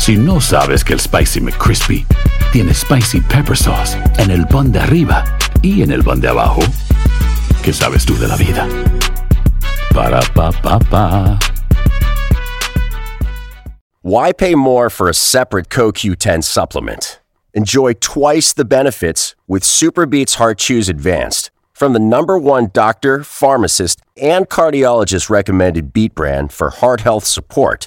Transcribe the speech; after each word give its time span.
Si 0.00 0.16
no 0.16 0.40
sabes 0.40 0.82
que 0.82 0.94
el 0.94 0.98
Spicy 0.98 1.40
McCrispy 1.40 2.06
tiene 2.54 2.72
Spicy 2.72 3.20
Pepper 3.20 3.54
Sauce 3.54 3.98
en 4.16 4.30
el 4.30 4.46
pan 4.46 4.72
de 4.72 4.78
arriba 4.78 5.22
y 5.60 5.82
en 5.82 5.90
el 5.90 6.02
pan 6.02 6.22
de 6.22 6.28
abajo, 6.28 6.62
¿qué 7.62 7.70
sabes 7.70 8.06
tú 8.06 8.16
de 8.18 8.26
la 8.26 8.36
vida? 8.36 8.66
Para, 9.92 10.20
pa, 10.34 10.52
pa, 10.52 10.78
pa. 10.78 11.38
Why 14.00 14.32
pay 14.32 14.54
more 14.54 14.88
for 14.88 15.06
a 15.10 15.14
separate 15.14 15.68
CoQ10 15.68 16.44
supplement? 16.44 17.20
Enjoy 17.52 17.92
twice 17.92 18.54
the 18.54 18.64
benefits 18.64 19.36
with 19.46 19.62
Superbeats 19.62 20.36
Heart 20.36 20.56
Chews 20.56 20.88
Advanced 20.88 21.50
from 21.74 21.92
the 21.92 22.00
number 22.00 22.38
one 22.38 22.70
doctor, 22.72 23.22
pharmacist, 23.22 24.00
and 24.16 24.48
cardiologist 24.48 25.28
recommended 25.28 25.92
beat 25.92 26.14
brand 26.14 26.52
for 26.52 26.70
heart 26.70 27.02
health 27.02 27.26
support. 27.26 27.86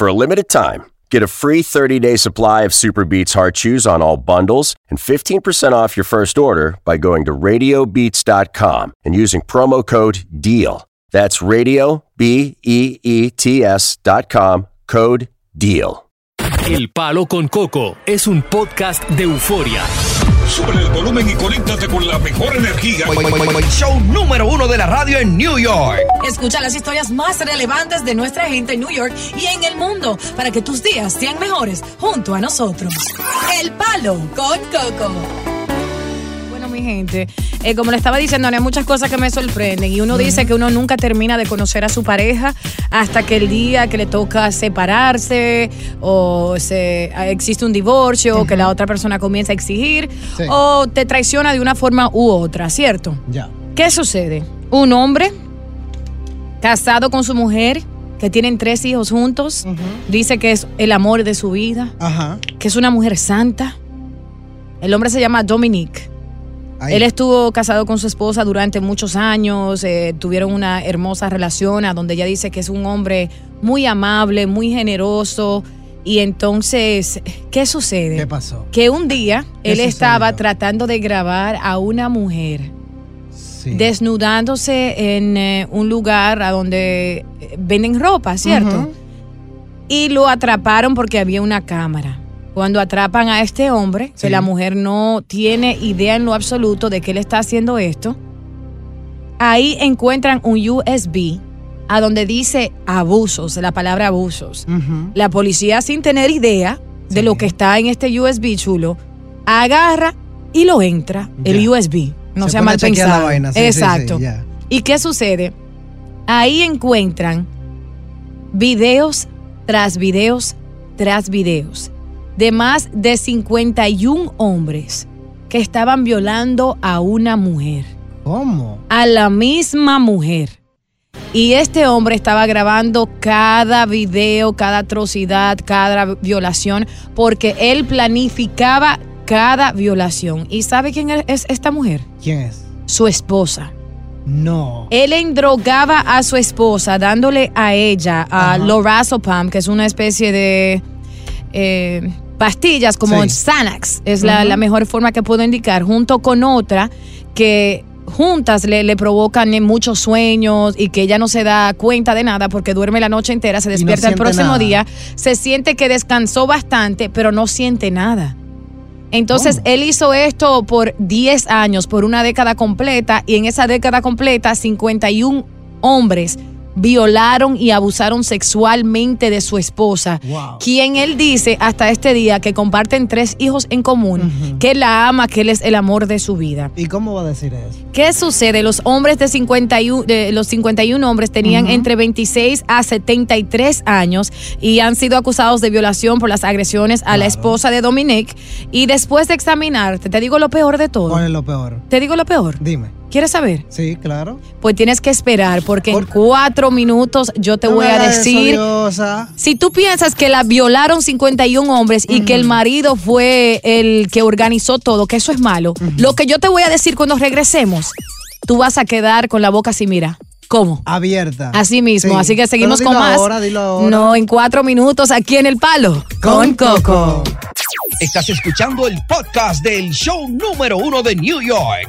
For 0.00 0.06
a 0.06 0.14
limited 0.14 0.48
time, 0.48 0.90
get 1.10 1.22
a 1.22 1.26
free 1.26 1.60
30 1.60 1.98
day 1.98 2.16
supply 2.16 2.62
of 2.62 2.72
Superbeats 2.72 3.34
Heart 3.34 3.54
Chews 3.54 3.86
on 3.86 4.00
all 4.00 4.16
bundles 4.16 4.74
and 4.88 4.98
15% 4.98 5.74
off 5.74 5.94
your 5.94 6.04
first 6.04 6.38
order 6.38 6.78
by 6.86 6.96
going 6.96 7.26
to 7.26 7.32
radiobeats.com 7.32 8.94
and 9.04 9.14
using 9.14 9.42
promo 9.42 9.86
code 9.86 10.24
DEAL. 10.40 10.86
That's 11.12 11.42
radio, 11.42 12.02
B 12.16 12.56
E 12.62 12.98
E 13.02 13.28
T 13.28 13.62
S 13.62 13.98
dot 14.02 14.30
com, 14.30 14.68
code 14.86 15.28
DEAL. 15.54 16.06
El 16.38 16.88
Palo 16.94 17.26
con 17.26 17.48
Coco 17.48 17.98
es 18.06 18.26
un 18.26 18.40
podcast 18.40 19.06
de 19.10 19.24
euforia. 19.24 19.84
Sube 20.50 20.72
el 20.72 20.88
volumen 20.90 21.30
y 21.30 21.34
conéctate 21.34 21.86
con 21.86 22.04
la 22.06 22.18
mejor 22.18 22.56
energía. 22.56 23.06
Show 23.70 24.00
número 24.00 24.48
uno 24.48 24.66
de 24.66 24.78
la 24.78 24.86
radio 24.86 25.18
en 25.18 25.36
New 25.36 25.58
York. 25.58 26.00
Escucha 26.26 26.60
las 26.60 26.74
historias 26.74 27.08
más 27.10 27.38
relevantes 27.38 28.04
de 28.04 28.16
nuestra 28.16 28.46
gente 28.46 28.72
en 28.72 28.80
New 28.80 28.90
York 28.90 29.14
y 29.36 29.46
en 29.46 29.62
el 29.62 29.76
mundo 29.76 30.18
para 30.36 30.50
que 30.50 30.60
tus 30.60 30.82
días 30.82 31.12
sean 31.12 31.38
mejores 31.38 31.84
junto 32.00 32.34
a 32.34 32.40
nosotros. 32.40 32.92
El 33.60 33.70
Palo 33.72 34.18
con 34.34 34.58
Coco. 34.72 35.59
Mi 36.80 36.86
gente, 36.86 37.28
eh, 37.62 37.74
como 37.74 37.90
le 37.90 37.96
estaba 37.98 38.16
diciendo, 38.16 38.48
hay 38.48 38.60
muchas 38.60 38.84
cosas 38.86 39.10
que 39.10 39.18
me 39.18 39.30
sorprenden 39.30 39.92
y 39.92 40.00
uno 40.00 40.16
dice 40.16 40.46
que 40.46 40.54
uno 40.54 40.70
nunca 40.70 40.96
termina 40.96 41.36
de 41.36 41.44
conocer 41.46 41.84
a 41.84 41.88
su 41.88 42.02
pareja 42.02 42.54
hasta 42.90 43.22
que 43.22 43.36
el 43.36 43.48
día 43.48 43.86
que 43.88 43.98
le 43.98 44.06
toca 44.06 44.50
separarse 44.52 45.70
o 46.00 46.54
se, 46.58 47.12
existe 47.30 47.64
un 47.64 47.72
divorcio 47.72 48.40
o 48.40 48.46
que 48.46 48.56
la 48.56 48.68
otra 48.68 48.86
persona 48.86 49.18
comienza 49.18 49.52
a 49.52 49.54
exigir 49.54 50.08
Sí. 50.36 50.44
o 50.48 50.86
te 50.86 51.04
traiciona 51.04 51.52
de 51.52 51.60
una 51.60 51.74
forma 51.74 52.08
u 52.12 52.28
otra, 52.30 52.70
¿cierto? 52.70 53.14
Ya. 53.30 53.48
¿Qué 53.74 53.90
sucede? 53.90 54.42
Un 54.70 54.92
hombre 54.92 55.32
casado 56.60 57.10
con 57.10 57.24
su 57.24 57.34
mujer, 57.34 57.82
que 58.18 58.30
tienen 58.30 58.58
tres 58.58 58.84
hijos 58.84 59.10
juntos, 59.10 59.66
dice 60.08 60.38
que 60.38 60.52
es 60.52 60.66
el 60.78 60.92
amor 60.92 61.24
de 61.24 61.34
su 61.34 61.50
vida, 61.52 61.92
Ajá. 61.98 62.38
que 62.58 62.68
es 62.68 62.76
una 62.76 62.90
mujer 62.90 63.16
santa. 63.16 63.76
El 64.80 64.94
hombre 64.94 65.10
se 65.10 65.20
llama 65.20 65.42
Dominic. 65.42 66.09
Él 66.88 67.02
estuvo 67.02 67.52
casado 67.52 67.84
con 67.84 67.98
su 67.98 68.06
esposa 68.06 68.44
durante 68.44 68.80
muchos 68.80 69.14
años, 69.16 69.84
eh, 69.84 70.14
tuvieron 70.18 70.52
una 70.52 70.82
hermosa 70.82 71.28
relación 71.28 71.84
a 71.84 71.92
donde 71.92 72.14
ella 72.14 72.24
dice 72.24 72.50
que 72.50 72.60
es 72.60 72.68
un 72.70 72.86
hombre 72.86 73.28
muy 73.60 73.84
amable, 73.86 74.46
muy 74.46 74.70
generoso. 74.70 75.62
Y 76.04 76.20
entonces, 76.20 77.20
¿qué 77.50 77.66
sucede? 77.66 78.16
¿Qué 78.16 78.26
pasó? 78.26 78.64
Que 78.72 78.88
un 78.88 79.06
día 79.08 79.44
¿Qué 79.62 79.72
él 79.72 79.76
sucedió? 79.76 79.88
estaba 79.90 80.34
tratando 80.34 80.86
de 80.86 80.98
grabar 80.98 81.58
a 81.62 81.76
una 81.78 82.08
mujer 82.08 82.70
Sí. 83.30 83.74
desnudándose 83.74 85.16
en 85.16 85.36
eh, 85.36 85.68
un 85.70 85.90
lugar 85.90 86.42
a 86.42 86.50
donde 86.50 87.26
eh, 87.42 87.56
venden 87.58 88.00
ropa, 88.00 88.38
¿cierto? 88.38 88.90
Y 89.86 90.08
lo 90.08 90.28
atraparon 90.28 90.94
porque 90.94 91.18
había 91.18 91.42
una 91.42 91.60
cámara. 91.60 92.19
Cuando 92.54 92.80
atrapan 92.80 93.28
a 93.28 93.42
este 93.42 93.70
hombre, 93.70 94.12
Sí. 94.14 94.22
que 94.22 94.30
la 94.30 94.40
mujer 94.40 94.74
no 94.76 95.22
tiene 95.26 95.76
idea 95.80 96.16
en 96.16 96.24
lo 96.24 96.34
absoluto 96.34 96.90
de 96.90 97.00
que 97.00 97.12
él 97.12 97.18
está 97.18 97.38
haciendo 97.38 97.78
esto, 97.78 98.16
ahí 99.38 99.76
encuentran 99.80 100.40
un 100.42 100.58
USB 100.68 101.38
a 101.88 102.00
donde 102.00 102.26
dice 102.26 102.72
abusos, 102.86 103.56
la 103.56 103.72
palabra 103.72 104.08
abusos. 104.08 104.66
La 105.14 105.28
policía, 105.28 105.80
sin 105.82 106.02
tener 106.02 106.30
idea 106.30 106.80
de 107.08 107.22
lo 107.22 107.36
que 107.36 107.46
está 107.46 107.78
en 107.78 107.86
este 107.86 108.20
USB 108.20 108.56
chulo, 108.56 108.96
agarra 109.46 110.14
y 110.52 110.64
lo 110.64 110.82
entra, 110.82 111.30
el. 111.44 111.68
USB. 111.68 112.12
No 112.34 112.44
Se 112.46 112.52
sea 112.52 112.62
mal 112.62 112.78
pensado. 112.78 113.24
vaina, 113.24 113.52
sí, 113.52 113.58
Exacto. 113.60 114.20
¿Y 114.68 114.82
qué 114.82 114.98
sucede? 115.00 115.52
Ahí 116.28 116.62
encuentran 116.62 117.46
videos 118.52 119.26
tras 119.66 119.96
videos 119.96 120.54
tras 120.96 121.28
videos 121.30 121.90
de 122.40 122.52
más 122.52 122.88
de 122.94 123.18
51 123.18 124.32
hombres 124.38 125.06
que 125.50 125.58
estaban 125.58 126.04
violando 126.04 126.78
a 126.80 127.00
una 127.00 127.36
mujer, 127.36 127.84
¿Cómo? 128.24 128.78
a 128.88 129.04
la 129.04 129.28
misma 129.28 129.98
mujer. 129.98 130.48
Y 131.34 131.52
este 131.52 131.86
hombre 131.86 132.14
estaba 132.14 132.46
grabando 132.46 133.10
cada 133.20 133.84
video, 133.84 134.54
cada 134.54 134.78
atrocidad, 134.78 135.58
cada 135.62 136.14
violación, 136.14 136.86
porque 137.14 137.54
él 137.60 137.84
planificaba 137.84 138.98
cada 139.26 139.72
violación. 139.72 140.46
¿Y 140.48 140.62
sabe 140.62 140.92
quién 140.92 141.10
es 141.10 141.44
esta 141.46 141.70
mujer? 141.70 142.00
¿Quién 142.22 142.40
es? 142.40 142.64
Su 142.86 143.06
esposa. 143.06 143.70
No. 144.24 144.88
Él 144.88 145.12
endrogaba 145.12 146.00
a 146.00 146.22
su 146.22 146.36
esposa 146.36 146.98
dándole 146.98 147.52
a 147.54 147.74
ella 147.74 148.26
a 148.30 148.56
lorazepam, 148.56 149.50
que 149.50 149.58
es 149.58 149.68
una 149.68 149.84
especie 149.84 150.32
de 150.32 150.82
eh, 151.52 152.10
pastillas 152.40 152.96
como 152.96 153.22
Sí. 153.22 153.28
Xanax, 153.28 154.00
es 154.06 154.22
la, 154.22 154.56
mejor 154.56 154.86
forma 154.86 155.12
que 155.12 155.22
puedo 155.22 155.42
indicar, 155.42 155.82
junto 155.82 156.20
con 156.20 156.42
otra 156.42 156.88
que 157.34 157.84
juntas 158.06 158.64
le, 158.64 158.82
le 158.82 158.96
provocan 158.96 159.52
eh, 159.52 159.60
muchos 159.60 159.98
sueños 159.98 160.74
y 160.78 160.88
que 160.88 161.02
ella 161.02 161.18
no 161.18 161.28
se 161.28 161.44
da 161.44 161.74
cuenta 161.74 162.14
de 162.14 162.24
nada 162.24 162.48
porque 162.48 162.72
duerme 162.72 162.98
la 162.98 163.10
noche 163.10 163.34
entera, 163.34 163.60
se 163.60 163.68
no 163.68 163.72
despierta 163.72 164.08
el 164.08 164.14
próximo 164.14 164.44
nada. 164.44 164.58
día, 164.58 164.86
se 165.16 165.36
siente 165.36 165.76
que 165.76 165.90
descansó 165.90 166.46
bastante, 166.46 167.10
pero 167.10 167.30
no 167.30 167.46
siente 167.46 167.90
nada. 167.90 168.34
Entonces, 169.10 169.60
él 169.64 169.82
hizo 169.82 170.14
esto 170.14 170.62
por 170.62 170.94
10 170.98 171.46
años, 171.48 171.88
por 171.88 172.06
una 172.06 172.22
década 172.22 172.54
completa, 172.54 173.22
y 173.26 173.34
en 173.36 173.44
esa 173.44 173.66
década 173.66 174.00
completa, 174.00 174.54
51 174.54 175.44
hombres 175.82 176.38
violaron 176.80 177.56
y 177.56 177.70
abusaron 177.70 178.24
sexualmente 178.24 179.30
de 179.30 179.40
su 179.40 179.58
esposa, 179.58 180.20
Wow. 180.24 180.58
quien 180.60 180.96
él 180.96 181.16
dice 181.16 181.56
hasta 181.60 181.90
este 181.90 182.14
día 182.14 182.40
que 182.40 182.54
comparten 182.54 183.06
tres 183.08 183.36
hijos 183.38 183.66
en 183.70 183.82
común, 183.82 184.56
que 184.58 184.74
la 184.74 185.08
ama, 185.08 185.28
que 185.28 185.42
él 185.42 185.48
es 185.50 185.60
el 185.62 185.74
amor 185.74 186.06
de 186.06 186.18
su 186.18 186.36
vida. 186.36 186.70
¿Y 186.76 186.86
cómo 186.86 187.14
va 187.14 187.22
a 187.22 187.24
decir 187.24 187.52
eso? 187.54 187.78
¿Qué 187.92 188.12
sucede? 188.12 188.62
Los 188.62 188.80
hombres 188.84 189.18
de 189.18 189.28
51, 189.28 190.04
de 190.04 190.32
los 190.32 190.46
51 190.48 191.02
hombres 191.08 191.30
tenían 191.30 191.64
Ujú. 191.64 191.72
entre 191.74 191.96
26 191.96 192.64
a 192.66 192.82
73 192.82 193.82
años 193.86 194.32
y 194.60 194.80
han 194.80 194.96
sido 194.96 195.16
acusados 195.16 195.60
de 195.60 195.70
violación 195.70 196.18
por 196.18 196.28
las 196.28 196.44
agresiones 196.44 197.02
a 197.06 197.16
la 197.16 197.26
esposa 197.26 197.70
de 197.70 197.80
Dominic. 197.82 198.34
Y 198.70 198.86
después 198.86 199.28
de 199.28 199.34
examinarte, 199.34 200.08
te 200.08 200.20
digo 200.20 200.38
lo 200.38 200.48
peor 200.48 200.78
de 200.78 200.88
todo. 200.88 201.10
¿Cuál 201.10 201.24
es 201.24 201.30
lo 201.30 201.42
peor? 201.42 201.80
Te 201.88 202.00
digo 202.00 202.16
lo 202.16 202.24
peor. 202.24 202.56
Dime. 202.60 202.88
¿Quieres 203.10 203.32
saber? 203.32 203.64
Sí, 203.68 203.96
claro. 203.96 204.38
Pues 204.60 204.76
tienes 204.76 205.00
que 205.00 205.10
esperar 205.10 205.62
porque 205.62 205.90
en 205.90 206.04
cuatro 206.06 206.70
minutos 206.70 207.32
yo 207.36 207.58
te 207.58 207.66
No 207.68 207.74
voy 207.74 207.86
a 207.86 207.96
eso, 208.08 208.18
decir... 208.18 208.52
Diosa. 208.52 209.28
Si 209.36 209.56
tú 209.56 209.72
piensas 209.72 210.14
que 210.14 210.28
la 210.28 210.42
violaron 210.44 211.02
51 211.02 211.80
hombres 211.80 212.04
y 212.08 212.20
que 212.22 212.34
el 212.34 212.44
marido 212.44 212.94
fue 212.96 213.60
el 213.64 214.08
que 214.12 214.22
organizó 214.22 214.78
todo, 214.78 215.06
que 215.06 215.16
eso 215.16 215.32
es 215.32 215.40
malo, 215.40 215.74
lo 215.96 216.14
que 216.14 216.26
yo 216.26 216.38
te 216.38 216.48
voy 216.48 216.62
a 216.62 216.68
decir 216.68 216.94
cuando 216.94 217.16
regresemos, 217.16 217.90
tú 218.46 218.58
vas 218.58 218.78
a 218.78 218.84
quedar 218.84 219.28
con 219.28 219.42
la 219.42 219.50
boca 219.50 219.70
así, 219.70 219.86
mira. 219.86 220.16
¿Cómo? 220.48 220.82
Abierta. 220.84 221.50
Así 221.54 221.80
mismo, 221.80 222.14
Sí. 222.14 222.18
así 222.20 222.36
que 222.36 222.46
seguimos 222.48 222.80
con 222.80 222.88
dilo 222.92 223.00
más. 223.00 223.16
ahora, 223.18 223.40
dilo 223.40 223.60
ahora. 223.60 223.88
No, 223.90 224.16
en 224.16 224.26
cuatro 224.26 224.64
minutos 224.64 225.10
aquí 225.12 225.36
en 225.36 225.46
El 225.46 225.56
Palo. 225.58 226.04
Con 226.22 226.54
Coco. 226.54 227.22
Estás 228.00 228.28
escuchando 228.30 228.86
el 228.88 228.96
podcast 229.06 229.62
del 229.62 229.90
show 229.90 230.26
número 230.28 230.78
uno 230.78 231.02
de 231.02 231.14
New 231.14 231.40
York, 231.40 231.88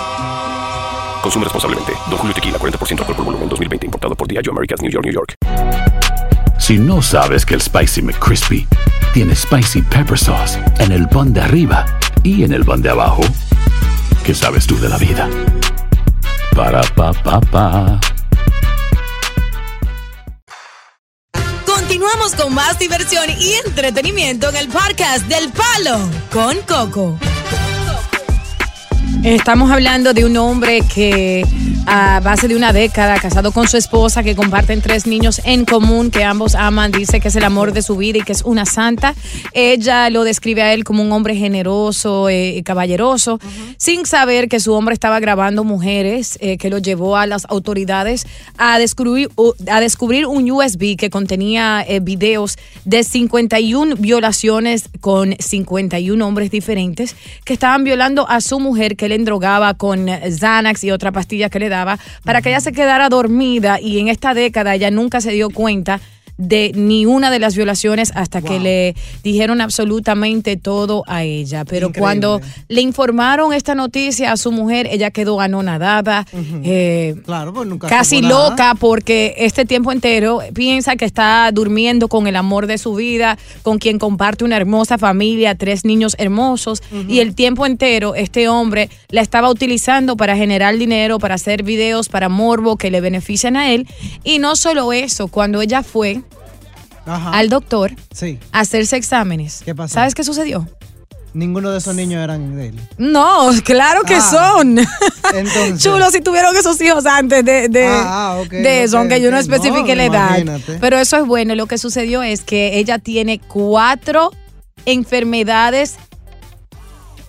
Consume 1.21 1.45
responsablemente. 1.45 1.93
Don 2.09 2.17
Julio 2.17 2.33
Tequila, 2.33 2.57
40% 2.57 2.99
alcohol 2.99 3.15
por 3.15 3.25
volumen, 3.25 3.49
2020. 3.49 3.85
Importado 3.85 4.15
por 4.15 4.27
Diageo 4.27 4.51
Americas, 4.51 4.81
New 4.81 4.91
York, 4.91 5.05
New 5.05 5.13
York. 5.13 5.35
Si 6.59 6.77
no 6.77 7.01
sabes 7.01 7.45
que 7.45 7.55
el 7.55 7.61
Spicy 7.61 8.01
McCrispy 8.01 8.67
tiene 9.13 9.35
Spicy 9.35 9.81
Pepper 9.81 10.17
Sauce 10.17 10.59
en 10.79 10.91
el 10.91 11.07
pan 11.09 11.33
de 11.33 11.41
arriba 11.41 11.85
y 12.23 12.43
en 12.43 12.53
el 12.53 12.63
pan 12.63 12.81
de 12.81 12.89
abajo, 12.89 13.21
¿qué 14.23 14.33
sabes 14.33 14.67
tú 14.67 14.79
de 14.79 14.87
la 14.87 14.97
vida? 14.97 15.27
Para, 16.55 16.81
pa, 16.95 17.11
pa, 17.13 17.41
pa. 17.41 17.99
Continuamos 21.65 22.35
con 22.35 22.53
más 22.53 22.77
diversión 22.79 23.25
y 23.39 23.53
entretenimiento 23.65 24.49
en 24.49 24.55
el 24.57 24.67
podcast 24.69 25.25
del 25.27 25.51
Palo 25.51 25.99
con 26.31 26.57
Coco. 26.61 27.17
Estamos 29.23 29.69
hablando 29.69 30.15
de 30.15 30.25
un 30.25 30.35
hombre 30.37 30.81
que 30.81 31.45
a 31.87 32.19
base 32.19 32.47
de 32.47 32.55
una 32.55 32.73
década 32.73 33.19
casado 33.19 33.51
con 33.51 33.67
su 33.67 33.77
esposa 33.77 34.23
que 34.23 34.35
comparten 34.35 34.81
tres 34.81 35.07
niños 35.07 35.41
en 35.45 35.65
común 35.65 36.11
que 36.11 36.23
ambos 36.23 36.55
aman, 36.55 36.91
dice 36.91 37.19
que 37.19 37.29
es 37.29 37.35
el 37.35 37.43
amor 37.43 37.73
de 37.73 37.81
su 37.81 37.97
vida 37.97 38.19
y 38.19 38.21
que 38.21 38.31
es 38.31 38.43
una 38.43 38.65
santa. 38.65 39.15
Ella 39.53 40.09
lo 40.09 40.23
describe 40.23 40.61
a 40.61 40.73
él 40.73 40.83
como 40.83 41.03
un 41.03 41.11
hombre 41.11 41.35
generoso, 41.35 42.29
eh, 42.29 42.61
caballeroso, 42.63 43.39
sin 43.77 44.05
saber 44.05 44.47
que 44.47 44.59
su 44.59 44.73
hombre 44.73 44.93
estaba 44.93 45.19
grabando 45.19 45.63
mujeres, 45.63 46.37
eh, 46.41 46.57
que 46.57 46.69
lo 46.69 46.77
llevó 46.77 47.17
a 47.17 47.25
las 47.25 47.45
autoridades 47.49 48.25
a 48.57 48.77
descubrir, 48.77 49.29
a 49.67 49.79
descubrir 49.79 50.27
un 50.27 50.49
USB 50.49 50.95
que 50.95 51.09
contenía 51.09 51.83
eh, 51.87 51.99
videos 51.99 52.57
de 52.85 53.03
51 53.03 53.95
violaciones 53.95 54.89
con 54.99 55.35
51 55.39 56.25
hombres 56.27 56.51
diferentes 56.51 57.15
que 57.43 57.53
estaban 57.53 57.83
violando 57.83 58.29
a 58.29 58.41
su 58.41 58.59
mujer 58.59 58.95
que 58.95 59.09
le 59.09 59.15
endrogaba 59.15 59.73
con 59.73 60.07
Xanax 60.07 60.83
y 60.83 60.91
otra 60.91 61.11
pastilla 61.11 61.49
que 61.49 61.59
le 61.59 61.70
para 62.23 62.41
que 62.41 62.49
ella 62.49 62.61
se 62.61 62.71
quedara 62.71 63.09
dormida 63.09 63.79
y 63.79 63.99
en 63.99 64.07
esta 64.07 64.33
década 64.33 64.75
ella 64.75 64.91
nunca 64.91 65.21
se 65.21 65.31
dio 65.31 65.49
cuenta 65.49 65.99
de 66.41 66.71
ni 66.73 67.05
una 67.05 67.29
de 67.29 67.39
las 67.39 67.55
violaciones 67.55 68.11
hasta 68.15 68.41
que 68.41 68.59
le 68.59 68.95
dijeron 69.23 69.61
absolutamente 69.61 70.57
todo 70.57 71.03
a 71.07 71.23
ella. 71.23 71.65
Pero 71.65 71.87
Increíble. 71.87 71.99
cuando 71.99 72.41
le 72.67 72.81
informaron 72.81 73.53
esta 73.53 73.75
noticia 73.75 74.31
a 74.31 74.37
su 74.37 74.51
mujer, 74.51 74.87
ella 74.91 75.11
quedó 75.11 75.39
anonadada, 75.39 76.25
eh, 76.63 77.15
Claro, 77.25 77.53
pues 77.53 77.67
nunca 77.67 77.87
casi 77.87 78.21
nada. 78.21 78.49
loca 78.49 78.75
porque 78.79 79.35
este 79.37 79.65
tiempo 79.65 79.91
entero 79.91 80.39
piensa 80.53 80.95
que 80.95 81.05
está 81.05 81.49
durmiendo 81.53 82.07
con 82.07 82.25
el 82.27 82.35
amor 82.35 82.65
de 82.67 82.77
su 82.77 82.95
vida, 82.95 83.37
con 83.61 83.77
quien 83.77 83.99
comparte 83.99 84.43
una 84.43 84.57
hermosa 84.57 84.97
familia, 84.97 85.55
tres 85.55 85.85
niños 85.85 86.15
hermosos, 86.17 86.81
y 87.07 87.19
el 87.19 87.35
tiempo 87.35 87.65
entero 87.65 88.15
este 88.15 88.49
hombre 88.49 88.89
la 89.09 89.21
estaba 89.21 89.49
utilizando 89.49 90.17
para 90.17 90.35
generar 90.35 90.75
dinero, 90.77 91.19
para 91.19 91.35
hacer 91.35 91.63
videos, 91.63 92.09
para 92.09 92.29
morbo 92.29 92.77
que 92.77 92.89
le 92.89 93.01
benefician 93.01 93.55
a 93.55 93.71
él. 93.71 93.87
Y 94.23 94.39
no 94.39 94.55
solo 94.55 94.91
eso, 94.93 95.27
cuando 95.27 95.61
ella 95.61 95.83
fue 95.83 96.21
Ajá. 97.05 97.31
al 97.31 97.49
doctor 97.49 97.93
Sí. 98.13 98.37
a 98.51 98.59
hacerse 98.61 98.95
exámenes, 98.97 99.61
¿Qué 99.65 99.73
pasó? 99.75 99.95
¿sabes 99.95 100.13
qué 100.15 100.23
sucedió? 100.23 100.67
Ninguno 101.33 101.71
de 101.71 101.77
esos 101.77 101.95
niños 101.95 102.21
eran 102.21 102.57
de 102.57 102.67
él. 102.67 102.79
No, 102.97 103.49
claro 103.63 104.03
que 104.03 104.15
Ah, 104.15 104.21
son. 104.21 104.77
entonces. 105.33 105.79
Chulo 105.81 106.11
si 106.11 106.19
tuvieron 106.19 106.53
esos 106.57 106.79
hijos 106.81 107.05
antes 107.05 107.45
de, 107.45 107.69
de, 107.69 107.87
Ah, 107.87 108.37
ah, 108.41 108.43
de 108.49 108.83
eso, 108.83 108.97
aunque 108.97 109.21
yo 109.21 109.31
no 109.31 109.37
especifique 109.37 109.91
No, 109.91 109.95
la 109.95 110.05
edad. 110.05 110.27
imagínate. 110.39 110.77
Pero 110.81 110.99
eso 110.99 111.15
es 111.15 111.25
bueno. 111.25 111.55
Lo 111.55 111.67
que 111.67 111.77
sucedió 111.77 112.21
es 112.21 112.41
que 112.41 112.77
ella 112.79 112.99
tiene 112.99 113.39
cuatro 113.39 114.31
enfermedades 114.85 115.95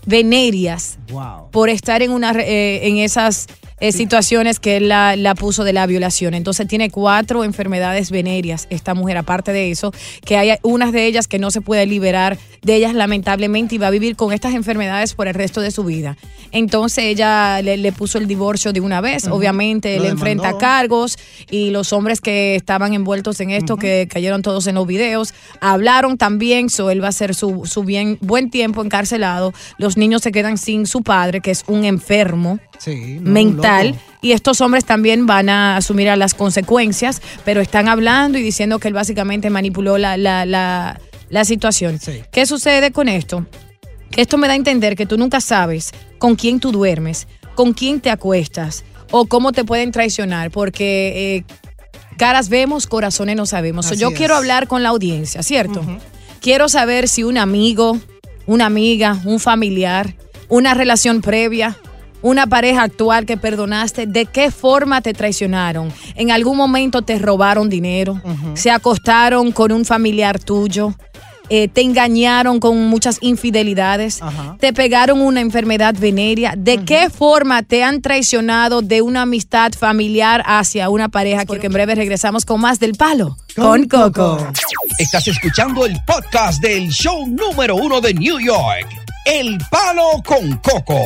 venéreas 0.04 0.98
Wow. 1.10 1.50
por 1.52 1.68
estar 1.68 2.02
en 2.02 2.10
una 2.10 2.32
eh, 2.32 2.88
en 2.88 2.96
esas 2.96 3.46
eh, 3.82 3.90
situaciones 3.90 4.60
que 4.60 4.76
él 4.76 4.88
la, 4.88 5.16
la 5.16 5.34
puso 5.34 5.64
de 5.64 5.72
la 5.72 5.86
violación. 5.86 6.34
Entonces 6.34 6.68
tiene 6.68 6.88
cuatro 6.88 7.42
enfermedades 7.42 8.12
venéreas 8.12 8.68
esta 8.70 8.94
mujer, 8.94 9.16
aparte 9.16 9.52
de 9.52 9.72
eso, 9.72 9.92
que 10.24 10.36
hay 10.36 10.56
unas 10.62 10.92
de 10.92 11.04
ellas 11.04 11.26
que 11.26 11.40
no 11.40 11.50
se 11.50 11.62
puede 11.62 11.84
liberar 11.84 12.38
de 12.62 12.76
ellas 12.76 12.94
lamentablemente 12.94 13.74
y 13.74 13.78
va 13.78 13.88
a 13.88 13.90
vivir 13.90 14.14
con 14.14 14.32
estas 14.32 14.54
enfermedades 14.54 15.14
por 15.14 15.26
el 15.26 15.34
resto 15.34 15.60
de 15.60 15.72
su 15.72 15.82
vida. 15.82 16.16
Entonces 16.52 17.06
ella 17.06 17.60
le, 17.60 17.76
le 17.76 17.90
puso 17.90 18.18
el 18.18 18.28
divorcio 18.28 18.72
de 18.72 18.80
una 18.80 19.00
vez, 19.00 19.26
obviamente 19.26 19.96
Lo 19.96 20.04
él 20.04 20.10
enfrenta 20.10 20.56
cargos 20.58 21.18
y 21.50 21.70
los 21.70 21.92
hombres 21.92 22.20
que 22.20 22.54
estaban 22.54 22.94
envueltos 22.94 23.40
en 23.40 23.50
esto, 23.50 23.78
que 23.78 24.06
cayeron 24.08 24.42
todos 24.42 24.68
en 24.68 24.76
los 24.76 24.86
videos, 24.86 25.34
hablaron 25.60 26.18
también, 26.18 26.70
so 26.70 26.88
él 26.90 27.02
va 27.02 27.06
a 27.06 27.10
hacer 27.10 27.34
su, 27.34 27.66
su 27.66 27.82
bien, 27.82 28.16
buen 28.20 28.48
tiempo 28.48 28.80
encarcelado, 28.84 29.52
los 29.76 29.96
niños 29.96 30.22
se 30.22 30.30
quedan 30.30 30.56
sin 30.56 30.86
su 30.86 31.02
padre, 31.02 31.40
que 31.40 31.50
es 31.50 31.64
un 31.66 31.84
enfermo 31.84 32.60
Sí. 32.82 33.18
no, 33.20 33.30
mental 33.30 33.90
loco. 33.90 34.00
y 34.22 34.32
estos 34.32 34.60
hombres 34.60 34.84
también 34.84 35.26
van 35.26 35.48
a 35.48 35.76
asumir 35.76 36.08
a 36.08 36.16
las 36.16 36.34
consecuencias, 36.34 37.22
pero 37.44 37.60
están 37.60 37.88
hablando 37.88 38.38
y 38.38 38.42
diciendo 38.42 38.78
que 38.78 38.88
él 38.88 38.94
básicamente 38.94 39.50
manipuló 39.50 39.98
la, 39.98 40.16
la, 40.16 40.44
la, 40.44 41.00
la 41.28 41.44
situación. 41.44 42.00
Sí. 42.00 42.22
¿Qué 42.32 42.44
sucede 42.46 42.90
con 42.90 43.08
esto? 43.08 43.46
Que 44.10 44.22
esto 44.22 44.36
me 44.36 44.48
da 44.48 44.54
a 44.54 44.56
entender 44.56 44.96
que 44.96 45.06
tú 45.06 45.16
nunca 45.16 45.40
sabes 45.40 45.92
con 46.18 46.34
quién 46.34 46.60
tú 46.60 46.72
duermes, 46.72 47.28
con 47.54 47.72
quién 47.72 48.00
te 48.00 48.10
acuestas 48.10 48.84
o 49.10 49.26
cómo 49.26 49.52
te 49.52 49.64
pueden 49.64 49.92
traicionar, 49.92 50.50
porque 50.50 51.36
eh, 51.36 51.54
caras 52.16 52.48
vemos, 52.48 52.86
corazones 52.86 53.36
no 53.36 53.46
sabemos. 53.46 53.86
So, 53.86 53.94
yo 53.94 54.08
es. 54.08 54.16
quiero 54.16 54.34
hablar 54.34 54.66
con 54.66 54.82
la 54.82 54.88
audiencia, 54.88 55.42
¿cierto? 55.42 55.82
Quiero 56.40 56.68
saber 56.68 57.08
si 57.08 57.22
un 57.22 57.38
amigo, 57.38 57.98
una 58.46 58.66
amiga, 58.66 59.20
un 59.24 59.38
familiar, 59.38 60.14
una 60.48 60.74
relación 60.74 61.20
previa, 61.20 61.78
una 62.22 62.46
pareja 62.46 62.82
actual 62.84 63.26
que 63.26 63.36
perdonaste, 63.36 64.06
¿de 64.06 64.26
qué 64.26 64.50
forma 64.50 65.02
te 65.02 65.12
traicionaron? 65.12 65.92
¿En 66.14 66.30
algún 66.30 66.56
momento 66.56 67.02
te 67.02 67.18
robaron 67.18 67.68
dinero? 67.68 68.20
¿Se 68.54 68.70
acostaron 68.70 69.52
con 69.52 69.72
un 69.72 69.84
familiar 69.84 70.38
tuyo? 70.38 70.94
Eh, 71.48 71.68
¿Te 71.68 71.82
engañaron 71.82 72.60
con 72.60 72.86
muchas 72.86 73.18
infidelidades? 73.20 74.22
Ajá. 74.22 74.56
¿Te 74.58 74.72
pegaron 74.72 75.20
una 75.20 75.40
enfermedad 75.40 75.94
venérea? 75.98 76.54
¿De 76.56 76.84
qué 76.84 77.10
forma 77.10 77.62
te 77.62 77.84
han 77.84 78.00
traicionado 78.00 78.80
de 78.80 79.02
una 79.02 79.22
amistad 79.22 79.72
familiar 79.72 80.42
hacia 80.46 80.88
una 80.88 81.10
pareja? 81.10 81.44
Porque 81.44 81.66
en 81.66 81.74
breve 81.74 81.94
regresamos 81.94 82.46
con 82.46 82.60
más 82.60 82.80
del 82.80 82.94
palo. 82.94 83.36
Con 83.54 83.86
Coco. 83.86 84.38
Estás 84.98 85.28
escuchando 85.28 85.84
el 85.84 85.98
podcast 86.06 86.62
del 86.62 86.88
show 86.88 87.26
número 87.26 87.76
uno 87.76 88.00
de 88.00 88.14
New 88.14 88.38
York, 88.40 88.88
El 89.26 89.58
Palo 89.70 90.22
con 90.24 90.56
Coco. 90.58 90.96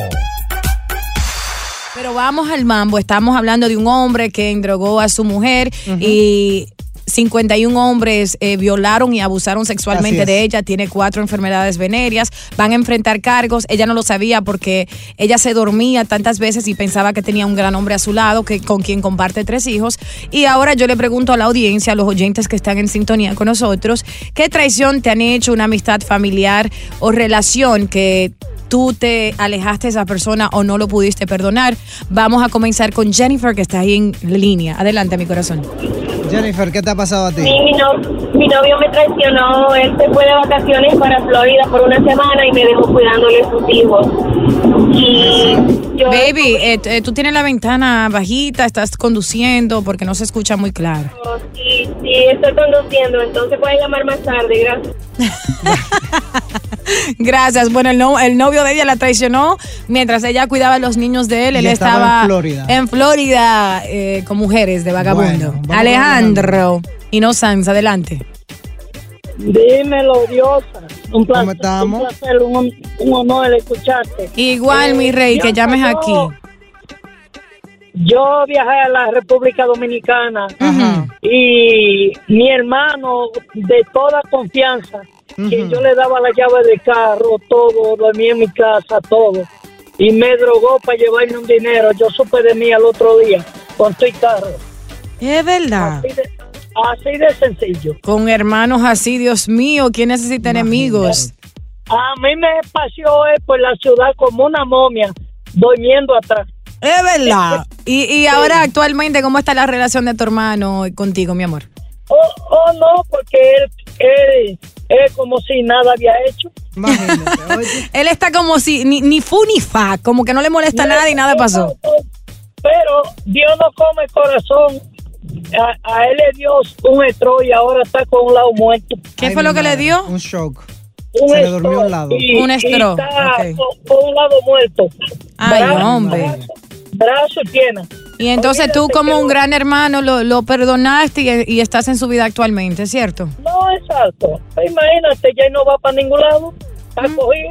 Pero 1.97 2.13
vamos 2.13 2.47
al 2.51 2.63
mambo. 2.63 2.99
Estamos 2.99 3.35
hablando 3.35 3.67
de 3.67 3.75
un 3.75 3.87
hombre 3.87 4.29
que 4.29 4.51
endrogó 4.51 4.99
a 4.99 5.09
su 5.09 5.23
mujer 5.23 5.73
y 5.99 6.67
51 7.07 7.89
hombres 7.89 8.37
eh, 8.41 8.57
violaron 8.57 9.13
y 9.13 9.21
abusaron 9.21 9.65
sexualmente 9.65 10.25
de 10.25 10.43
ella. 10.43 10.61
Tiene 10.61 10.87
cuatro 10.87 11.21
enfermedades 11.21 11.77
venéreas. 11.77 12.29
Van 12.57 12.71
a 12.71 12.75
enfrentar 12.75 13.21
cargos. 13.21 13.65
Ella 13.69 13.85
no 13.85 13.93
lo 13.93 14.03
sabía 14.03 14.41
porque 14.41 14.87
ella 15.17 15.37
se 15.37 15.53
dormía 15.53 16.05
tantas 16.05 16.37
veces 16.37 16.67
y 16.67 16.75
pensaba 16.75 17.13
que 17.13 17.21
tenía 17.21 17.45
un 17.45 17.55
gran 17.55 17.73
hombre 17.75 17.95
a 17.95 17.99
su 17.99 18.13
lado 18.13 18.43
que, 18.43 18.59
con 18.59 18.81
quien 18.81 19.01
comparte 19.01 19.43
tres 19.45 19.65
hijos. 19.67 19.97
Y 20.31 20.45
ahora 20.45 20.73
yo 20.73 20.85
le 20.85 20.97
pregunto 20.97 21.33
a 21.33 21.37
la 21.37 21.45
audiencia, 21.45 21.93
a 21.93 21.95
los 21.95 22.07
oyentes 22.07 22.47
que 22.47 22.55
están 22.55 22.77
en 22.77 22.87
sintonía 22.87 23.33
con 23.35 23.47
nosotros, 23.47 24.05
¿qué 24.33 24.49
traición 24.49 25.01
te 25.01 25.09
han 25.09 25.21
hecho 25.21 25.53
una 25.53 25.63
amistad 25.63 26.01
familiar 26.01 26.69
o 26.99 27.11
relación 27.11 27.87
que 27.87 28.33
tú 28.67 28.93
te 28.93 29.33
alejaste 29.37 29.87
de 29.87 29.91
esa 29.91 30.05
persona 30.05 30.49
o 30.51 30.63
no 30.63 30.77
lo 30.77 30.87
pudiste 30.87 31.25
perdonar. 31.25 31.77
Vamos 32.09 32.43
a 32.43 32.49
comenzar 32.49 32.91
con 32.93 33.13
Jennifer, 33.13 33.55
que 33.55 33.61
está 33.61 33.79
ahí 33.79 33.95
en 33.95 34.13
línea. 34.23 34.77
Adelante, 34.77 35.17
mi 35.17 35.25
corazón. 35.25 35.61
Jennifer, 36.29 36.71
¿qué 36.71 36.81
te 36.81 36.89
ha 36.89 36.95
pasado 36.95 37.27
a 37.27 37.31
ti? 37.31 37.41
Sí, 37.43 37.59
mi, 37.63 37.71
no- 37.73 37.97
mi 38.33 38.47
novio 38.47 38.77
me 38.79 38.89
traicionó. 38.89 39.73
Él 39.75 39.95
se 39.97 40.09
fue 40.09 40.25
de 40.25 40.33
vacaciones 40.33 40.95
para 40.95 41.21
Florida 41.23 41.63
por 41.69 41.81
una 41.81 41.97
semana 41.97 42.45
y 42.45 42.51
me 42.51 42.65
dejó 42.65 42.81
cuidándole 42.91 43.41
a 43.41 43.49
sus 43.49 43.63
hijos. 43.69 44.07
Y 44.93 45.55
yo, 45.95 46.07
Baby, 46.09 46.55
eh, 46.59 46.79
eh, 46.85 47.01
tú 47.01 47.11
tienes 47.13 47.33
la 47.33 47.43
ventana 47.43 48.07
bajita, 48.11 48.65
estás 48.65 48.95
conduciendo 48.97 49.81
porque 49.81 50.05
no 50.05 50.13
se 50.15 50.23
escucha 50.23 50.55
muy 50.57 50.71
claro. 50.71 51.09
sí, 51.53 51.89
sí, 52.01 52.13
estoy 52.31 52.53
conduciendo, 52.53 53.21
entonces 53.21 53.59
pueden 53.59 53.79
llamar 53.79 54.05
más 54.05 54.19
tarde, 54.21 54.63
gracias. 54.63 54.95
Gracias. 57.19 57.71
Bueno, 57.71 57.89
el, 57.89 57.97
no- 57.97 58.19
el 58.19 58.37
novio 58.37 58.63
de 58.63 58.73
ella 58.73 58.85
la 58.85 58.95
traicionó 58.95 59.57
mientras 59.87 60.23
ella 60.23 60.47
cuidaba 60.47 60.75
a 60.75 60.79
los 60.79 60.97
niños 60.97 61.27
de 61.27 61.47
él. 61.49 61.55
Y 61.55 61.59
Él 61.59 61.67
estaba 61.67 61.93
estaba, 61.93 62.21
en 62.21 62.25
Florida. 62.27 62.65
en 62.67 62.87
Florida, 62.87 63.81
eh, 63.85 64.23
con 64.27 64.37
mujeres 64.37 64.83
de 64.85 64.91
vagabundo. 64.91 65.51
Bueno, 65.53 65.73
Alejandro 65.79 66.81
y 67.11 67.19
no 67.19 67.33
Sanz, 67.33 67.67
adelante. 67.67 68.25
Dímelo, 69.37 70.25
Diosa. 70.27 70.65
Un 71.11 71.25
placer, 71.25 71.41
¿Cómo 71.45 71.51
estamos? 71.51 72.01
un, 72.01 72.07
placer, 72.07 72.37
un, 72.41 72.73
un 72.99 73.13
honor 73.13 73.53
escucharte. 73.53 74.29
Igual, 74.35 74.95
mi 74.95 75.11
rey, 75.11 75.37
que 75.39 75.51
Diosa, 75.53 75.67
llames 75.67 75.81
yo- 75.81 75.97
aquí. 75.99 76.35
Yo 77.99 78.43
viajé 78.47 78.79
a 78.85 78.89
la 78.89 79.11
República 79.11 79.65
Dominicana 79.65 80.45
y 81.21 82.11
mi 82.27 82.49
hermano 82.51 83.29
de 83.55 83.81
toda 83.91 84.21
confianza, 84.29 85.01
que 85.37 85.69
yo 85.69 85.79
le 85.81 85.93
daba 85.93 86.19
la 86.19 86.29
llave 86.35 86.63
del 86.67 86.81
carro, 86.81 87.37
todo, 87.47 87.95
dormía 87.95 88.31
en 88.31 88.39
mi 88.39 88.47
casa, 88.47 88.99
todo. 89.07 89.43
Y 89.99 90.11
me 90.11 90.35
drogó 90.35 90.79
para 90.83 90.97
llevarme 90.97 91.37
un 91.37 91.45
dinero. 91.45 91.91
Yo 91.93 92.09
supe 92.09 92.41
de 92.41 92.55
mí 92.55 92.71
al 92.71 92.83
otro 92.83 93.19
día 93.19 93.45
con 93.77 93.93
tu 93.93 94.05
carro. 94.19 94.49
Es 95.19 95.45
verdad. 95.45 96.03
Así 96.03 96.13
de, 96.13 96.23
así 96.91 97.17
de 97.17 97.33
sencillo. 97.35 97.95
Con 98.01 98.27
hermanos 98.29 98.81
así, 98.83 99.19
Dios 99.19 99.47
mío, 99.47 99.89
¿quién 99.93 100.09
necesita 100.09 100.49
enemigos? 100.49 101.33
A 101.89 102.19
mí 102.19 102.35
me 102.35 102.47
paseó 102.71 103.27
eh, 103.27 103.39
por 103.45 103.59
la 103.59 103.75
ciudad 103.75 104.13
como 104.17 104.45
una 104.45 104.65
momia, 104.65 105.11
durmiendo 105.53 106.15
atrás. 106.15 106.47
Es 106.81 107.03
verdad. 107.03 107.65
Y, 107.89 108.03
y 108.03 108.27
ahora, 108.27 108.63
actualmente, 108.63 109.21
¿cómo 109.21 109.39
está 109.39 109.53
la 109.53 109.65
relación 109.65 110.03
de 110.03 110.13
tu 110.13 110.21
hermano 110.21 110.83
contigo, 110.93 111.33
mi 111.33 111.45
amor? 111.45 111.63
Oh, 112.09 112.17
oh 112.49 112.73
no, 112.73 113.01
porque 113.09 113.37
él, 113.37 113.71
él 113.99 114.59
es 114.89 115.11
como 115.13 115.39
si 115.39 115.61
nada 115.63 115.93
había 115.93 116.13
hecho. 116.27 116.49
Él 117.93 118.07
está 118.07 118.31
como 118.31 118.59
si, 118.59 118.85
ni, 118.85 119.01
ni 119.01 119.19
fu 119.19 119.43
ni 119.45 119.59
fa, 119.59 119.97
como 119.97 120.23
que 120.23 120.33
no 120.33 120.41
le 120.41 120.49
molesta 120.51 120.85
nada 120.85 121.09
y 121.09 121.15
nada 121.15 121.35
pasó. 121.35 121.75
Pero 122.61 123.01
Dios 123.25 123.51
no 123.59 123.71
come 123.73 124.07
corazón. 124.13 124.79
A, 125.59 125.75
a 125.97 126.05
él 126.07 126.17
le 126.17 126.37
dio 126.37 126.51
un 126.89 127.03
estro 127.05 127.41
y 127.43 127.51
ahora 127.51 127.81
está 127.83 128.05
con 128.05 128.27
un 128.27 128.33
lado 128.33 128.53
muerto. 128.53 128.95
¿Qué 129.17 129.27
Ay, 129.27 129.33
fue 129.33 129.43
lo 129.43 129.53
que 129.53 129.61
le 129.63 129.75
dio? 129.75 130.03
Un 130.05 130.17
shock. 130.19 130.63
Un 131.19 131.29
Se 131.29 131.35
le 131.35 131.41
estro 131.41 131.59
durmió 131.59 131.79
un 131.81 131.91
lado. 131.91 132.09
y- 132.17 132.35
Un 132.37 132.49
y 132.51 132.53
estro, 132.53 132.91
está 132.91 133.31
ok. 133.37 133.55
con, 133.57 133.85
con 133.97 134.09
un 134.09 134.15
lado 134.15 134.41
muerto. 134.45 134.87
Ay, 135.37 135.63
Brazo, 135.63 135.87
hombre. 135.87 136.21
Brazo, 136.21 136.53
brazo 136.93 137.41
y 137.43 137.47
pierna. 137.49 137.81
Y 138.17 138.27
entonces 138.27 138.71
tú 138.71 138.87
como 138.89 139.19
un 139.19 139.27
gran 139.27 139.53
hermano 139.53 140.01
lo, 140.01 140.23
lo 140.23 140.41
perdonaste 140.43 141.21
y, 141.21 141.55
y 141.55 141.61
estás 141.61 141.87
en 141.87 141.97
su 141.97 142.07
vida 142.07 142.25
actualmente, 142.25 142.87
¿cierto? 142.87 143.29
No, 143.43 143.71
exacto. 143.79 144.41
Imagínate, 144.53 145.29
ya 145.35 145.49
no 145.51 145.63
va 145.65 145.77
para 145.77 145.95
ningún 145.95 146.19
lado. 146.19 146.53
Está 146.89 147.03
cogido. 147.03 147.49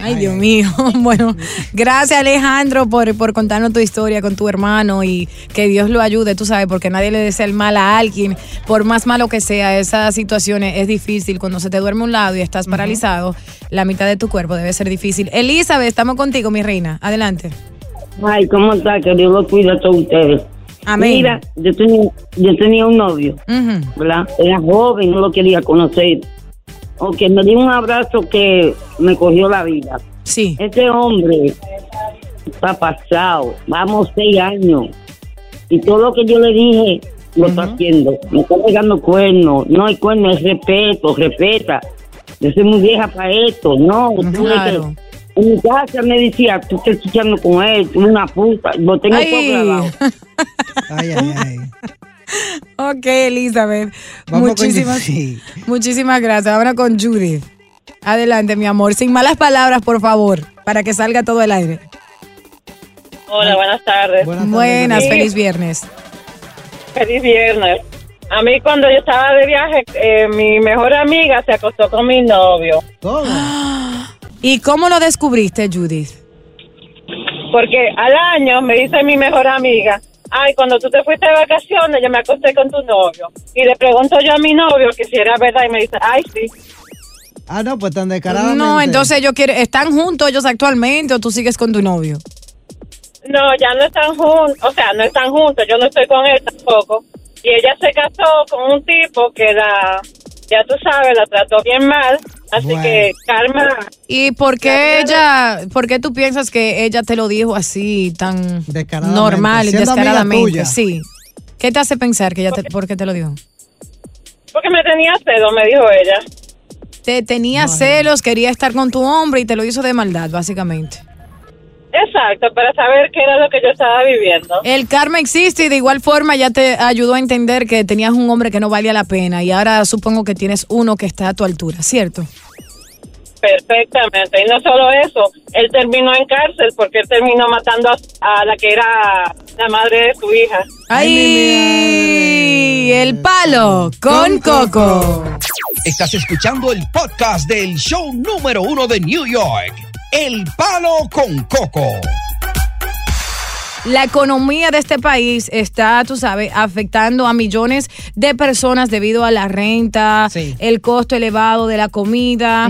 Ay, 0.00 0.14
Dios 0.16 0.34
mío. 0.34 0.68
Bueno, 0.96 1.36
gracias 1.72 2.18
Alejandro 2.18 2.86
por, 2.88 3.14
por 3.16 3.32
contarnos 3.32 3.72
tu 3.72 3.80
historia 3.80 4.20
con 4.20 4.34
tu 4.34 4.48
hermano 4.48 5.04
y 5.04 5.28
que 5.52 5.68
Dios 5.68 5.88
lo 5.88 6.00
ayude, 6.00 6.34
tú 6.34 6.44
sabes, 6.44 6.66
porque 6.66 6.90
nadie 6.90 7.10
le 7.10 7.18
desea 7.18 7.46
el 7.46 7.52
mal 7.52 7.76
a 7.76 7.98
alguien, 7.98 8.36
por 8.66 8.84
más 8.84 9.06
malo 9.06 9.28
que 9.28 9.40
sea, 9.40 9.78
esa 9.78 10.10
situación 10.12 10.62
es, 10.62 10.78
es 10.78 10.88
difícil. 10.88 11.38
Cuando 11.38 11.60
se 11.60 11.70
te 11.70 11.78
duerme 11.78 12.04
un 12.04 12.12
lado 12.12 12.36
y 12.36 12.40
estás 12.40 12.66
paralizado, 12.66 13.36
la 13.70 13.84
mitad 13.84 14.06
de 14.06 14.16
tu 14.16 14.28
cuerpo 14.28 14.56
debe 14.56 14.72
ser 14.72 14.88
difícil. 14.88 15.30
Elizabeth, 15.32 15.88
estamos 15.88 16.16
contigo, 16.16 16.50
mi 16.50 16.62
reina. 16.62 16.98
Adelante. 17.00 17.50
Ay, 18.22 18.46
¿cómo 18.48 18.72
está? 18.72 19.00
Que 19.00 19.14
Dios 19.14 19.32
los 19.32 19.46
cuida 19.48 19.74
a 19.74 19.80
todos 19.80 19.96
ustedes. 19.96 20.42
Amén. 20.86 21.10
Mira, 21.14 21.40
yo 21.56 21.72
tenía, 21.74 22.10
yo 22.36 22.56
tenía 22.56 22.86
un 22.86 22.96
novio. 22.96 23.36
¿verdad? 23.96 24.28
Era 24.38 24.58
joven, 24.60 25.10
no 25.10 25.20
lo 25.20 25.30
quería 25.32 25.60
conocer. 25.60 26.20
Ok, 26.98 27.20
me 27.30 27.42
dio 27.42 27.58
un 27.58 27.68
abrazo 27.68 28.20
que 28.22 28.72
me 28.98 29.16
cogió 29.16 29.48
la 29.48 29.64
vida. 29.64 29.98
Sí. 30.22 30.56
Este 30.58 30.88
hombre 30.88 31.52
está 32.46 32.78
pasado, 32.78 33.54
vamos 33.66 34.10
seis 34.14 34.38
años. 34.38 34.86
Y 35.68 35.80
todo 35.80 35.98
lo 35.98 36.12
que 36.14 36.24
yo 36.24 36.38
le 36.38 36.52
dije, 36.52 37.00
lo 37.34 37.48
está 37.48 37.64
haciendo. 37.64 38.16
Me 38.30 38.40
está 38.40 38.54
pegando 38.64 39.00
cuernos. 39.00 39.66
No 39.68 39.84
hay 39.86 39.96
cuernos, 39.96 40.36
es 40.36 40.42
respeto, 40.42 41.14
respeta. 41.16 41.80
Yo 42.40 42.50
soy 42.52 42.62
muy 42.64 42.80
vieja 42.80 43.08
para 43.08 43.30
esto. 43.32 43.76
No, 43.78 44.12
tú 44.32 44.44
Claro. 44.44 44.94
que- 44.94 45.05
en 45.36 45.50
mi 45.54 45.60
casa 45.60 46.02
me 46.02 46.18
decía, 46.20 46.60
tú 46.60 46.76
estás 46.76 46.94
escuchando 46.94 47.36
con 47.38 47.62
él, 47.62 47.88
tú 47.90 48.00
una 48.00 48.26
puta. 48.26 48.70
Lo 48.78 48.98
tengo 49.00 49.16
todo 49.16 49.36
Ay. 49.36 49.50
grabado. 49.52 49.86
Ay, 50.90 51.12
ay, 51.12 51.34
ay. 51.44 51.56
Ok, 52.76 53.06
Elizabeth. 53.06 53.92
Vamos 54.30 54.48
muchísimas, 54.48 54.98
sí. 54.98 55.40
muchísimas 55.66 56.20
gracias. 56.20 56.52
Ahora 56.54 56.74
con 56.74 56.98
Judith. 56.98 57.44
Adelante, 58.02 58.56
mi 58.56 58.66
amor. 58.66 58.94
Sin 58.94 59.12
malas 59.12 59.36
palabras, 59.36 59.82
por 59.82 60.00
favor, 60.00 60.40
para 60.64 60.82
que 60.82 60.92
salga 60.94 61.22
todo 61.22 61.42
el 61.42 61.52
aire. 61.52 61.78
Hola, 63.28 63.56
buenas 63.56 63.84
tardes. 63.84 64.24
Buenas 64.24 64.44
tardes, 64.44 64.54
Buenas, 64.54 65.02
Sí. 65.02 65.08
feliz 65.08 65.34
viernes. 65.34 65.82
Feliz 66.94 67.22
viernes. 67.22 67.80
A 68.30 68.42
mí 68.42 68.60
cuando 68.60 68.88
yo 68.90 68.98
estaba 68.98 69.32
de 69.34 69.46
viaje, 69.46 69.84
eh, 69.94 70.28
mi 70.28 70.58
mejor 70.60 70.92
amiga 70.94 71.42
se 71.44 71.52
acostó 71.52 71.88
con 71.90 72.06
mi 72.06 72.22
novio. 72.22 72.82
¿Cómo? 73.00 73.24
¿Y 74.42 74.60
cómo 74.60 74.88
lo 74.88 74.98
descubriste, 75.00 75.68
Judith? 75.72 76.10
Porque 77.52 77.88
al 77.96 78.12
año 78.14 78.60
me 78.62 78.74
dice 78.74 79.02
mi 79.02 79.16
mejor 79.16 79.46
amiga, 79.46 80.00
ay, 80.30 80.54
cuando 80.54 80.78
tú 80.78 80.90
te 80.90 81.02
fuiste 81.04 81.26
de 81.26 81.32
vacaciones, 81.32 82.02
yo 82.02 82.10
me 82.10 82.18
acosté 82.18 82.54
con 82.54 82.70
tu 82.70 82.82
novio. 82.82 83.28
Y 83.54 83.64
le 83.64 83.76
pregunto 83.76 84.18
yo 84.20 84.34
a 84.34 84.38
mi 84.38 84.54
novio 84.54 84.88
que 84.96 85.04
si 85.04 85.16
era 85.16 85.36
verdad 85.38 85.62
y 85.66 85.72
me 85.72 85.80
dice, 85.80 85.96
ay, 86.00 86.22
sí. 86.34 86.46
Ah, 87.48 87.62
no, 87.62 87.78
pues 87.78 87.94
tan 87.94 88.08
descaradamente. 88.08 88.58
No, 88.58 88.80
entonces 88.80 89.22
yo 89.22 89.32
quiero. 89.32 89.52
¿Están 89.52 89.92
juntos 89.92 90.28
ellos 90.28 90.44
actualmente 90.44 91.14
o 91.14 91.20
tú 91.20 91.30
sigues 91.30 91.56
con 91.56 91.72
tu 91.72 91.80
novio? 91.80 92.18
No, 93.28 93.40
ya 93.58 93.74
no 93.74 93.84
están 93.84 94.16
juntos, 94.16 94.56
o 94.62 94.72
sea, 94.72 94.92
no 94.92 95.02
están 95.02 95.30
juntos, 95.30 95.64
yo 95.68 95.78
no 95.78 95.86
estoy 95.86 96.06
con 96.06 96.26
él 96.26 96.40
tampoco. 96.44 97.04
Y 97.42 97.50
ella 97.50 97.76
se 97.80 97.92
casó 97.92 98.44
con 98.50 98.72
un 98.72 98.84
tipo 98.84 99.30
que 99.32 99.52
la, 99.52 100.00
ya 100.48 100.64
tú 100.64 100.74
sabes, 100.82 101.16
la 101.16 101.26
trató 101.26 101.62
bien 101.62 101.86
mal. 101.86 102.18
Así 102.52 102.66
Bueno. 102.66 102.82
que, 102.82 103.12
Karma, 103.26 103.68
¿Y 104.06 104.30
por 104.32 104.58
qué 104.58 105.00
ella, 105.00 105.60
por 105.72 105.86
qué 105.86 105.98
tú 105.98 106.12
piensas 106.12 106.50
que 106.50 106.84
ella 106.84 107.02
te 107.02 107.16
lo 107.16 107.26
dijo 107.28 107.56
así, 107.56 108.14
tan 108.16 108.64
normal 109.02 109.68
y 109.68 109.72
descaradamente? 109.72 110.64
Sí. 110.64 111.00
¿Qué 111.58 111.72
te 111.72 111.78
hace 111.78 111.96
pensar 111.96 112.34
que 112.34 112.42
ella 112.42 112.52
te, 112.52 112.62
por 112.64 112.86
qué 112.86 112.96
te 112.96 113.06
lo 113.06 113.12
dijo? 113.12 113.34
porque 114.52 114.70
me 114.70 114.82
tenía 114.82 115.12
cedo, 115.22 115.52
me 115.52 115.66
dijo 115.66 115.82
ella. 115.90 116.18
Te 117.04 117.22
tenía 117.22 117.68
celos, 117.68 118.22
quería 118.22 118.48
estar 118.48 118.72
con 118.72 118.90
tu 118.90 119.02
hombre 119.02 119.40
y 119.40 119.44
te 119.44 119.54
lo 119.54 119.64
hizo 119.64 119.82
de 119.82 119.92
maldad, 119.92 120.30
básicamente. 120.30 120.96
Exacto, 122.04 122.52
para 122.54 122.72
saber 122.74 123.10
qué 123.12 123.22
era 123.22 123.38
lo 123.38 123.48
que 123.48 123.60
yo 123.62 123.68
estaba 123.68 124.02
viviendo. 124.04 124.60
El 124.64 124.86
karma 124.88 125.18
existe 125.18 125.64
y 125.64 125.68
de 125.68 125.76
igual 125.76 126.00
forma 126.00 126.36
ya 126.36 126.50
te 126.50 126.76
ayudó 126.76 127.14
a 127.14 127.18
entender 127.18 127.66
que 127.66 127.84
tenías 127.84 128.12
un 128.12 128.28
hombre 128.28 128.50
que 128.50 128.60
no 128.60 128.68
valía 128.68 128.92
la 128.92 129.04
pena 129.04 129.42
y 129.42 129.50
ahora 129.52 129.84
supongo 129.84 130.24
que 130.24 130.34
tienes 130.34 130.66
uno 130.68 130.96
que 130.96 131.06
está 131.06 131.28
a 131.28 131.34
tu 131.34 131.44
altura, 131.44 131.82
¿cierto? 131.82 132.24
Perfectamente. 133.40 134.42
Y 134.42 134.44
no 134.50 134.60
solo 134.60 134.90
eso, 134.90 135.30
él 135.52 135.68
terminó 135.70 136.14
en 136.14 136.26
cárcel 136.26 136.68
porque 136.76 136.98
él 137.00 137.08
terminó 137.08 137.48
matando 137.48 137.90
a, 137.90 137.96
a 138.20 138.44
la 138.44 138.56
que 138.56 138.68
era 138.68 139.34
la 139.58 139.68
madre 139.68 140.08
de 140.08 140.14
su 140.14 140.32
hija. 140.32 140.64
¡Ay! 140.88 142.26
El 142.92 143.18
palo 143.20 143.90
con 144.00 144.38
coco. 144.40 145.22
Estás 145.84 146.14
escuchando 146.14 146.72
el 146.72 146.82
podcast 146.92 147.48
del 147.48 147.76
show 147.76 148.12
número 148.12 148.62
uno 148.62 148.88
de 148.88 148.98
New 148.98 149.24
York, 149.24 149.72
El 150.18 150.46
Palo 150.56 151.10
con 151.12 151.44
Coco. 151.44 152.00
La 153.86 154.02
economía 154.02 154.70
de 154.70 154.78
este 154.78 154.98
país 154.98 155.48
está, 155.52 156.02
tú 156.04 156.16
sabes, 156.16 156.50
afectando 156.54 157.26
a 157.26 157.32
millones 157.32 157.88
de 158.16 158.34
personas 158.34 158.90
debido 158.90 159.24
a 159.24 159.30
la 159.30 159.46
renta, 159.46 160.28
el 160.58 160.80
costo 160.80 161.14
elevado 161.14 161.68
de 161.68 161.76
la 161.76 161.88
comida 161.88 162.68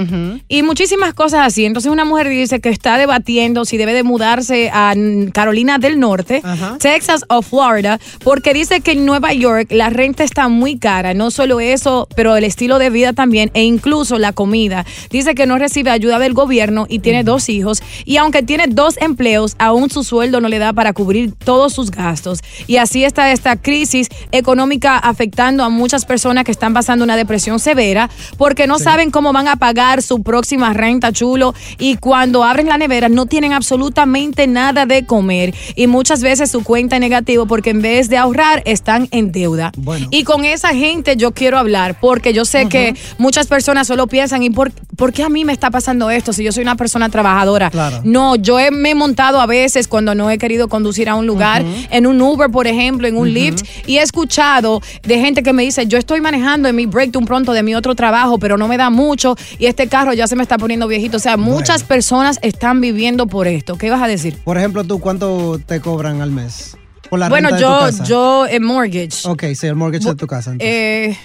y 0.49 0.63
muchísimas 0.63 1.15
cosas 1.15 1.47
así. 1.47 1.65
Entonces 1.65 1.91
una 1.91 2.05
mujer 2.05 2.29
dice 2.29 2.61
que 2.61 2.69
está 2.69 2.99
debatiendo 2.99 3.65
si 3.65 3.79
debe 3.79 3.95
de 3.95 4.03
mudarse 4.03 4.71
a 4.73 4.95
Carolina 5.33 5.79
del 5.79 5.99
Norte, 5.99 6.43
Texas 6.81 7.25
o 7.29 7.41
Florida, 7.41 7.99
porque 8.23 8.53
dice 8.53 8.83
que 8.83 8.93
en 8.93 9.07
Nueva 9.07 9.33
York 9.33 9.69
la 9.71 9.89
renta 9.89 10.23
está 10.23 10.49
muy 10.49 10.79
cara. 10.79 11.15
No 11.15 11.31
solo 11.31 11.61
eso, 11.61 12.09
pero 12.15 12.37
el 12.37 12.45
estilo 12.45 12.79
de 12.79 12.91
vida 12.91 13.15
también 13.15 13.51
e 13.55 13.63
incluso 13.63 14.19
la 14.19 14.33
comida. 14.33 14.85
Dice 15.11 15.35
que 15.35 15.47
no 15.47 15.57
recibe 15.57 15.91
ayuda 15.91 16.19
del 16.19 16.35
gobierno 16.35 16.87
y 16.91 16.99
tiene 16.99 17.25
dos 17.25 17.49
hijos 17.49 17.83
y 18.05 18.19
aunque 18.19 18.43
tiene 18.43 18.67
dos 18.69 18.99
empleos, 18.99 19.57
aún 19.59 19.89
su 19.89 20.05
sueldo 20.05 20.43
no 20.43 20.49
le 20.49 20.59
da 20.59 20.75
para 20.75 20.93
cubrir 20.93 21.06
todos 21.45 21.73
sus 21.73 21.91
gastos. 21.91 22.41
Y 22.67 22.77
así 22.79 23.05
está 23.05 23.31
esta 23.33 23.57
crisis 23.57 24.09
económica 24.33 24.99
afectando 24.99 25.65
a 25.65 25.69
muchas 25.69 26.05
personas 26.05 26.45
que 26.45 26.53
están 26.53 26.75
pasando 26.75 27.05
una 27.05 27.17
depresión 27.17 27.59
severa 27.59 28.11
porque 28.37 28.67
no 28.67 28.79
saben 28.79 29.11
cómo 29.11 29.33
van 29.33 29.49
a 29.49 29.57
pagar 29.57 30.03
su 30.03 30.23
próxima 30.23 30.73
renta, 30.73 31.13
chulo, 31.13 31.55
y 31.79 31.97
cuando 31.97 32.45
abren 32.45 32.67
la 32.69 32.79
nevera 32.79 33.09
no 33.09 33.27
tienen 33.27 33.53
absolutamente 33.53 34.47
nada 34.47 34.87
de 34.87 35.05
comer 35.07 35.55
y 35.75 35.87
muchas 35.87 36.23
veces 36.23 36.51
su 36.51 36.63
cuenta 36.65 36.97
es 36.97 37.01
negativo 37.01 37.47
porque 37.47 37.71
en 37.71 37.83
vez 37.83 38.09
de 38.09 38.17
ahorrar 38.17 38.63
están 38.65 39.09
en 39.11 39.33
deuda. 39.33 39.73
Y 40.11 40.25
con 40.25 40.45
esa 40.45 40.71
gente 40.75 41.17
yo 41.17 41.33
quiero 41.33 41.59
hablar 41.59 41.99
porque 42.01 42.33
yo 42.33 42.45
sé 42.45 42.69
que 42.69 42.95
muchas 43.19 43.47
personas 43.47 43.87
solo 43.87 44.07
piensan, 44.07 44.43
¿y 44.43 44.51
por, 44.51 44.73
por, 44.97 45.13
qué 45.13 45.23
a 45.23 45.29
mí 45.29 45.45
me 45.45 45.53
está 45.53 45.71
pasando 45.71 46.11
esto 46.11 46.33
si 46.33 46.43
yo 46.43 46.53
soy 46.53 46.63
una 46.63 46.77
persona 46.77 47.09
trabajadora? 47.09 47.71
No, 48.05 48.37
yo 48.37 48.59
he- 48.59 48.71
me 48.71 48.91
he 48.91 48.95
montado 48.95 49.41
a 49.41 49.47
veces 49.47 49.89
cuando 49.89 50.15
no 50.15 50.31
he 50.31 50.39
querido 50.39 50.69
conducir 50.69 50.96
a 51.09 51.15
un 51.15 51.27
lugar, 51.27 51.65
en 51.91 52.07
un 52.07 52.21
Uber, 52.21 52.51
por 52.51 52.67
ejemplo, 52.67 53.07
en 53.07 53.17
un 53.17 53.33
Lyft, 53.33 53.63
y 53.87 53.99
he 53.99 54.03
escuchado 54.03 54.81
de 55.03 55.19
gente 55.21 55.43
que 55.43 55.53
me 55.53 55.63
dice, 55.63 55.87
yo 55.87 55.99
estoy 55.99 56.21
manejando 56.21 56.69
en 56.69 56.77
mi 56.77 56.87
breakdown 56.87 57.25
pronto 57.25 57.53
de 57.53 57.63
mi 57.63 57.75
otro 57.75 57.95
trabajo, 57.95 58.39
pero 58.39 58.57
no 58.57 58.67
me 58.69 58.77
da 58.77 58.91
mucho 58.91 59.37
y 59.59 59.67
este 59.67 59.87
carro 59.89 60.13
ya 60.15 60.27
se 60.27 60.37
me 60.37 60.43
está 60.43 60.59
poniendo 60.59 60.89
viejito. 60.89 61.17
O 61.19 61.21
sea, 61.21 61.37
muchas 61.37 61.83
personas 61.83 62.39
están 62.43 62.81
viviendo 62.81 63.27
por 63.27 63.47
esto. 63.47 63.77
¿Qué 63.77 63.91
vas 63.91 64.03
a 64.03 64.09
decir? 64.09 64.39
Por 64.45 64.57
ejemplo, 64.59 64.85
tú, 64.85 64.99
¿cuánto 65.01 65.61
te 65.65 65.81
cobran 65.81 66.21
al 66.23 66.31
mes? 66.31 66.77
Por 67.09 67.19
la 67.21 67.29
bueno, 67.29 67.51
renta 67.51 67.57
de 67.57 67.63
tu 67.63 67.69
yo, 67.81 67.87
casa? 67.87 68.05
yo 68.05 68.47
en 68.49 68.65
mortgage. 68.65 69.29
Ok, 69.29 69.45
sí, 69.55 69.67
el 69.69 69.77
mortgage 69.77 70.09
de 70.09 70.15
tu 70.17 70.27
casa. 70.27 70.53
entonces. 70.53 70.75
Eh, 70.75 71.17